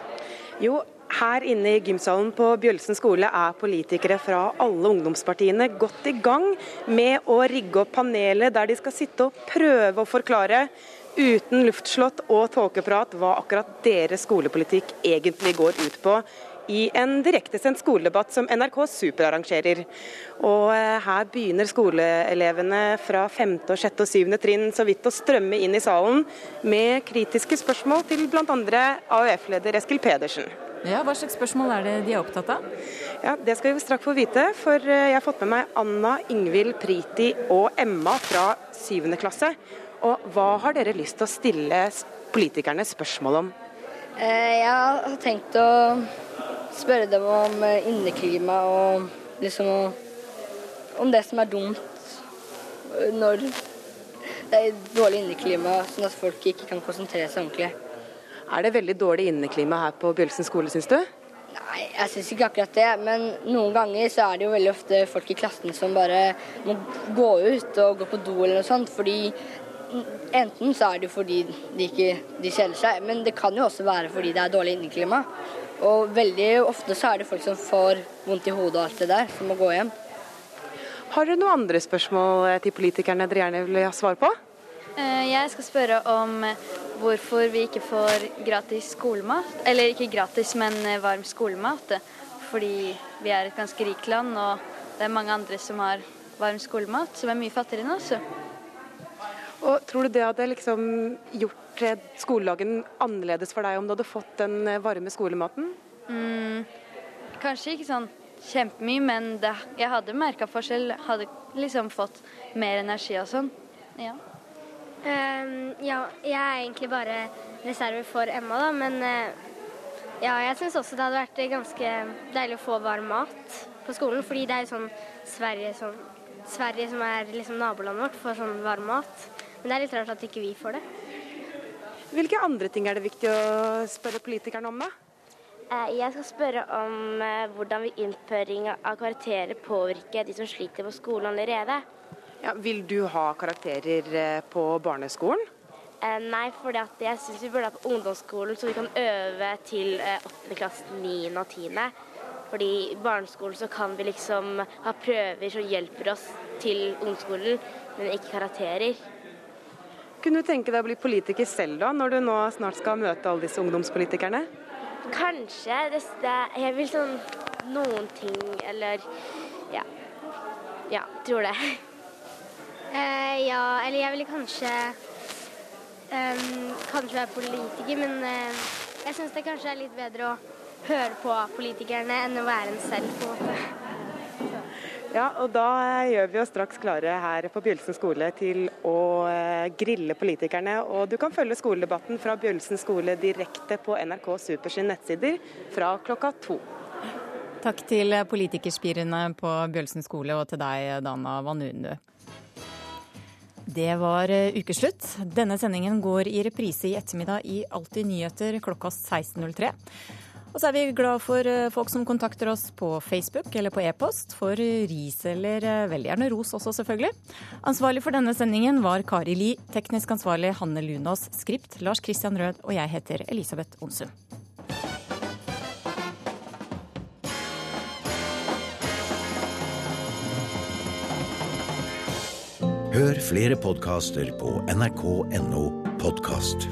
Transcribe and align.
Jo, 0.62 0.78
her 1.20 1.44
inne 1.46 1.76
i 1.76 1.80
gymsalen 1.84 2.32
på 2.36 2.48
Bjølsen 2.60 2.98
skole 2.98 3.28
er 3.28 3.56
politikere 3.60 4.18
fra 4.22 4.42
alle 4.62 4.92
ungdomspartiene 4.92 5.70
godt 5.80 6.10
i 6.10 6.16
gang 6.22 6.52
med 6.86 7.26
å 7.30 7.40
rigge 7.50 7.82
opp 7.82 7.94
panelet 7.96 8.54
der 8.54 8.70
de 8.70 8.76
skal 8.78 8.94
sitte 8.94 9.28
og 9.28 9.46
prøve 9.48 10.02
å 10.02 10.08
forklare 10.08 10.66
uten 11.16 11.64
luftslott 11.64 12.26
og 12.28 12.50
tåkeprat 12.52 13.14
hva 13.16 13.36
akkurat 13.40 13.78
deres 13.84 14.26
skolepolitikk 14.26 14.98
egentlig 15.04 15.54
går 15.56 15.78
ut 15.80 15.96
på 16.02 16.18
i 16.72 16.86
en 16.94 17.20
direktesendt 17.24 17.80
skoledebatt 17.80 18.32
som 18.34 18.48
NRK 18.50 18.78
Superarrangerer. 18.90 19.84
Og 20.42 20.72
eh, 20.74 20.98
her 21.06 21.30
begynner 21.32 21.68
skoleelevene 21.70 22.82
fra 23.02 23.26
5., 23.32 23.56
og 23.70 23.80
6. 23.80 24.04
og 24.04 24.10
7. 24.10 24.36
trinn 24.42 24.68
så 24.76 24.86
vidt 24.88 25.06
å 25.06 25.14
strømme 25.14 25.58
inn 25.62 25.76
i 25.76 25.82
salen 25.82 26.24
med 26.66 27.04
kritiske 27.08 27.58
spørsmål 27.62 28.06
til 28.10 28.26
bl.a. 28.32 28.46
AUF-leder 29.20 29.78
Eskil 29.80 30.02
Pedersen. 30.02 30.48
Ja, 30.86 31.00
Hva 31.02 31.16
slags 31.18 31.34
spørsmål 31.34 31.72
er 31.72 31.86
det 31.86 31.94
de 32.06 32.12
er 32.14 32.20
opptatt 32.20 32.50
av? 32.52 32.66
Ja, 33.24 33.34
Det 33.36 33.56
skal 33.58 33.74
vi 33.74 33.82
straks 33.82 34.04
få 34.04 34.14
vite, 34.14 34.50
for 34.58 34.76
eh, 34.76 35.10
jeg 35.10 35.18
har 35.18 35.24
fått 35.24 35.42
med 35.42 35.52
meg 35.54 35.78
Anna, 35.80 36.18
Ingvild, 36.30 36.76
Priti 36.82 37.32
og 37.50 37.72
Emma 37.80 38.14
fra 38.22 38.52
7. 38.76 39.08
klasse. 39.18 39.54
Og 40.06 40.28
hva 40.34 40.50
har 40.62 40.76
dere 40.76 40.94
lyst 40.94 41.18
til 41.18 41.26
å 41.26 41.30
stille 41.30 41.80
politikerne 42.34 42.84
spørsmål 42.86 43.40
om? 43.40 43.52
Eh, 44.18 44.60
Jeg 44.60 44.70
har 44.70 45.16
tenkt 45.20 45.56
å 45.58 45.68
spørre 46.76 47.08
dem 47.10 47.24
om 47.24 47.62
eh, 47.66 47.88
inneklima 47.88 48.60
og 48.70 49.08
liksom 49.42 49.70
om 51.00 51.10
det 51.12 51.22
som 51.26 51.40
er 51.42 51.50
dumt 51.50 51.80
eh, 53.00 53.12
når 53.14 53.42
det 54.46 54.58
er 54.60 54.76
dårlig 54.94 55.24
inneklima, 55.24 55.80
sånn 55.90 56.06
at 56.06 56.14
folk 56.14 56.44
ikke 56.46 56.68
kan 56.70 56.80
konsentrere 56.84 57.26
seg 57.30 57.46
ordentlig. 57.46 57.72
Er 58.46 58.62
det 58.62 58.76
veldig 58.76 58.94
dårlig 58.98 59.26
inneklima 59.32 59.80
her 59.86 59.96
på 59.98 60.12
Bjølsen 60.14 60.46
skole, 60.46 60.70
syns 60.70 60.86
du? 60.90 61.00
Nei, 61.56 61.82
jeg 61.96 62.12
syns 62.12 62.30
ikke 62.32 62.46
akkurat 62.46 62.76
det, 62.76 62.88
men 63.02 63.24
noen 63.48 63.74
ganger 63.74 64.10
så 64.12 64.28
er 64.28 64.38
det 64.38 64.46
jo 64.46 64.52
veldig 64.54 64.70
ofte 64.70 65.02
folk 65.10 65.30
i 65.32 65.38
klassen 65.38 65.74
som 65.74 65.94
bare 65.96 66.20
må 66.66 66.76
gå 67.16 67.30
ut 67.42 67.80
og 67.82 68.02
gå 68.02 68.10
på 68.12 68.20
do 68.26 68.36
eller 68.44 68.60
noe 68.60 68.66
sånt, 68.66 68.92
fordi 68.92 69.32
enten 70.36 70.74
så 70.76 70.92
er 70.92 71.00
det 71.00 71.08
jo 71.08 71.14
fordi 71.16 71.42
de 71.48 71.86
ikke 71.88 72.10
de 72.42 72.52
kjeder 72.52 72.78
seg, 72.78 73.02
men 73.06 73.24
det 73.26 73.34
kan 73.38 73.56
jo 73.56 73.66
også 73.66 73.86
være 73.86 74.12
fordi 74.14 74.34
det 74.36 74.44
er 74.44 74.52
dårlig 74.52 74.76
inneklima. 74.76 75.24
Og 75.84 76.08
veldig 76.16 76.50
ofte 76.64 76.96
så 76.96 77.12
er 77.12 77.20
det 77.20 77.28
folk 77.28 77.42
som 77.44 77.58
får 77.58 78.00
vondt 78.24 78.48
i 78.48 78.54
hodet 78.56 78.80
og 78.80 78.84
alt 78.86 79.02
det 79.02 79.08
der, 79.10 79.28
som 79.36 79.50
må 79.50 79.56
gå 79.58 79.70
hjem. 79.74 79.92
Har 81.14 81.28
dere 81.28 81.38
noen 81.38 81.62
andre 81.62 81.80
spørsmål 81.80 82.48
eh, 82.50 82.58
til 82.64 82.74
politikerne 82.76 83.28
dere 83.28 83.44
gjerne 83.44 83.64
vil 83.68 83.82
ha 83.84 83.92
svar 83.94 84.16
på? 84.20 84.30
Eh, 84.96 85.28
Jeg 85.30 85.52
skal 85.52 85.66
spørre 85.68 86.00
om 86.08 86.40
hvorfor 87.00 87.50
vi 87.52 87.66
ikke 87.68 87.84
får 87.84 88.26
gratis 88.46 88.90
skolemat. 88.96 89.44
Eller 89.68 89.92
ikke 89.92 90.10
gratis, 90.12 90.54
men 90.58 90.74
eh, 90.84 91.00
varm 91.02 91.24
skolemat. 91.24 91.98
Fordi 92.50 92.94
vi 93.22 93.32
er 93.34 93.48
et 93.50 93.56
ganske 93.56 93.84
rikt 93.84 94.08
land, 94.08 94.36
og 94.38 94.58
det 94.98 95.06
er 95.06 95.12
mange 95.12 95.34
andre 95.34 95.58
som 95.60 95.80
har 95.84 96.02
varm 96.40 96.58
skolemat, 96.62 97.16
som 97.16 97.30
er 97.32 97.38
mye 97.38 97.52
fattigere 97.52 97.84
enn 97.86 97.96
oss. 97.96 98.12
Og 99.62 99.86
Tror 99.88 100.06
du 100.06 100.12
det 100.12 100.24
hadde 100.24 100.50
liksom 100.52 100.82
gjort 101.32 101.82
eh, 101.84 101.98
skoledagen 102.20 102.82
annerledes 103.02 103.54
for 103.56 103.66
deg 103.66 103.78
om 103.78 103.88
du 103.88 103.94
hadde 103.94 104.08
fått 104.08 104.36
den 104.40 104.60
eh, 104.68 104.82
varme 104.82 105.12
skolematen? 105.12 105.72
Mm, 106.08 106.66
kanskje 107.42 107.76
ikke 107.76 107.88
sånn 107.88 108.08
kjempemye, 108.46 109.02
men 109.02 109.28
det, 109.42 109.52
jeg 109.80 109.90
hadde 109.90 110.16
merka 110.16 110.48
forskjell. 110.50 110.92
Hadde 111.06 111.28
liksom 111.56 111.90
fått 111.90 112.20
mer 112.54 112.82
energi 112.84 113.16
og 113.20 113.28
sånn. 113.30 113.50
Ja. 114.00 114.14
Um, 115.06 115.72
ja, 115.84 116.00
jeg 116.24 116.34
er 116.34 116.62
egentlig 116.64 116.88
bare 116.90 117.18
reserve 117.64 118.02
for 118.08 118.28
Emma, 118.28 118.58
da, 118.58 118.70
men 118.74 118.96
eh, 119.06 119.52
ja, 120.24 120.34
jeg 120.48 120.56
syns 120.58 120.78
også 120.80 120.96
det 120.96 121.04
hadde 121.04 121.20
vært 121.20 121.40
ganske 121.52 121.92
deilig 122.34 122.56
å 122.58 122.64
få 122.64 122.78
varm 122.82 123.06
mat 123.12 123.58
på 123.86 123.94
skolen, 123.94 124.24
fordi 124.26 124.46
det 124.48 124.56
er 124.56 124.64
jo 124.64 124.72
sånn 124.72 124.86
Sverige, 125.28 125.72
sånn, 125.78 125.98
Sverige 126.50 126.88
som 126.90 127.04
er 127.06 127.30
liksom 127.30 127.60
nabolandet 127.60 128.06
vårt, 128.06 128.18
får 128.22 128.38
sånn 128.40 128.62
varm 128.64 128.88
mat. 128.90 129.26
Men 129.66 129.72
det 129.72 129.76
er 129.80 129.82
litt 129.82 129.94
rart 129.98 130.10
at 130.12 130.20
ikke 130.22 130.38
vi 130.44 130.52
får 130.54 130.76
det. 130.76 130.80
Hvilke 132.14 132.38
andre 132.38 132.68
ting 132.70 132.84
er 132.86 132.94
det 132.94 133.00
viktig 133.02 133.26
å 133.26 133.86
spørre 133.90 134.20
politikerne 134.22 134.70
om, 134.70 134.76
da? 134.78 134.86
Eh, 135.66 135.96
Jeg 135.98 136.12
skal 136.14 136.26
spørre 136.28 136.62
om 136.76 137.24
eh, 137.26 137.48
hvordan 137.56 137.88
innføring 137.98 138.68
av 138.70 138.94
karakterer 139.00 139.58
påvirke 139.58 140.22
de 140.28 140.36
som 140.36 140.46
sliter 140.46 140.86
på 140.86 140.92
skolen 140.94 141.32
allerede. 141.32 141.80
Ja, 142.44 142.52
vil 142.54 142.84
du 142.86 143.08
ha 143.10 143.24
karakterer 143.34 144.12
eh, 144.14 144.44
på 144.54 144.62
barneskolen? 144.86 145.42
Eh, 145.98 146.22
Nei, 146.28 146.44
for 146.60 146.70
jeg 146.70 147.18
syns 147.24 147.42
vi 147.42 147.50
burde 147.50 147.72
ha 147.72 147.74
på 147.74 147.90
ungdomsskolen, 147.90 148.54
så 148.54 148.70
vi 148.70 148.76
kan 148.78 148.86
øve 149.02 149.50
til 149.66 149.98
eh, 149.98 150.30
8. 150.46 150.60
klasse, 150.62 150.86
9. 151.02 151.16
og 151.34 151.58
10. 151.58 151.82
Fordi 152.54 152.70
i 152.92 153.00
barneskolen 153.02 153.58
så 153.58 153.66
kan 153.66 153.98
vi 153.98 154.06
liksom 154.12 154.62
ha 154.62 154.94
prøver 155.02 155.50
som 155.58 155.66
hjelper 155.74 156.14
oss 156.14 156.30
til 156.62 156.92
ungdomsskolen, 157.00 157.58
men 157.98 158.14
ikke 158.14 158.30
karakterer. 158.36 159.04
Kunne 160.22 160.42
du 160.42 160.46
tenke 160.46 160.72
deg 160.72 160.82
å 160.82 160.86
bli 160.86 160.96
politiker 160.98 161.48
selv 161.48 161.80
da, 161.82 161.92
når 161.94 162.16
du 162.16 162.20
nå 162.24 162.36
snart 162.54 162.78
skal 162.78 162.98
møte 163.00 163.28
alle 163.30 163.46
disse 163.46 163.60
ungdomspolitikerne? 163.62 164.44
Kanskje. 165.14 165.76
Jeg 166.56 166.72
vil 166.76 166.88
sånn 166.90 167.14
noen 167.72 168.08
ting, 168.18 168.40
eller 168.66 169.02
ja. 169.74 169.84
Ja, 170.92 171.04
tror 171.26 171.46
det. 171.48 171.56
Eh, 172.86 173.48
ja, 173.48 173.82
eller 173.82 173.98
jeg 173.98 174.12
ville 174.14 174.26
kanskje 174.30 174.70
um, 176.12 176.68
Kanskje 176.86 177.18
være 177.18 177.32
politiker, 177.34 177.98
men 177.98 178.22
uh, 178.22 178.60
jeg 179.04 179.18
syns 179.18 179.34
det 179.34 179.42
kanskje 179.44 179.72
er 179.72 179.80
litt 179.82 179.98
bedre 179.98 180.30
å 180.30 180.36
høre 180.86 181.18
på 181.20 181.40
politikerne 181.58 182.22
enn 182.28 182.38
å 182.40 182.46
være 182.46 182.72
en 182.72 182.80
selv, 182.86 183.10
på 183.18 183.34
en 183.34 183.42
måte. 183.42 183.85
Ja, 185.14 185.26
og 185.40 185.52
da 185.54 185.66
gjør 186.10 186.30
vi 186.32 186.40
oss 186.42 186.50
straks 186.50 186.80
klare 186.82 187.14
her 187.22 187.46
på 187.52 187.62
Bjølsen 187.64 187.96
skole 187.96 188.28
til 188.36 188.66
å 188.86 188.98
eh, 189.30 189.68
grille 189.78 190.16
politikerne. 190.18 190.80
Og 190.82 191.06
du 191.10 191.16
kan 191.20 191.34
følge 191.34 191.58
skoledebatten 191.58 192.20
fra 192.22 192.34
Bjølsen 192.40 192.80
skole 192.80 193.14
direkte 193.20 193.78
på 193.82 193.96
NRK 193.96 194.28
Supers 194.42 194.80
nettsider 194.84 195.38
fra 195.74 195.94
klokka 196.04 196.32
to. 196.42 196.58
Takk 197.64 197.80
til 197.88 198.12
politikerspirene 198.28 199.22
på 199.38 199.54
Bjølsen 199.72 200.04
skole 200.04 200.36
og 200.36 200.46
til 200.50 200.60
deg, 200.60 201.00
Dana 201.06 201.38
Vanunu. 201.46 201.94
Det 203.66 203.88
var 203.98 204.30
ukeslutt. 204.54 205.08
Denne 205.34 205.56
sendingen 205.58 205.98
går 206.04 206.28
i 206.30 206.44
reprise 206.46 206.86
i 206.90 206.94
ettermiddag 206.98 207.42
i 207.50 207.64
Alltid 207.74 208.06
nyheter 208.06 208.60
klokka 208.62 208.92
16.03. 208.94 209.72
Og 210.56 210.60
så 210.62 210.70
er 210.70 210.72
vi 210.72 210.82
glad 210.96 211.20
for 211.20 211.44
eh, 211.44 211.68
folk 211.68 211.90
som 211.92 212.06
kontakter 212.08 212.48
oss 212.48 212.70
på 212.72 212.94
Facebook 213.04 213.50
eller 213.52 213.68
på 213.68 213.82
e-post 213.84 214.32
for 214.38 214.56
ris 214.56 215.18
eller 215.28 215.60
eh, 215.60 215.88
veldig 215.90 216.08
gjerne 216.08 216.28
ros 216.32 216.54
også, 216.56 216.72
selvfølgelig. 216.78 217.10
Ansvarlig 217.68 218.00
for 218.00 218.16
denne 218.16 218.32
sendingen 218.32 218.80
var 218.80 219.04
Kari 219.04 219.34
Li, 219.36 219.50
teknisk 219.74 220.16
ansvarlig 220.16 220.54
Hanne 220.56 220.80
Lunås, 220.80 221.26
skript 221.36 221.76
Lars 221.84 222.00
Christian 222.00 222.40
Rød, 222.40 222.64
og 222.64 222.72
jeg 222.72 222.88
heter 222.88 223.26
Elisabeth 223.28 223.76
Onsum. 223.84 224.08
Hør 232.96 233.20
flere 233.20 233.60
podkaster 233.60 234.32
på 234.40 234.56
nrk.no 234.72 235.68
podkast. 236.00 236.70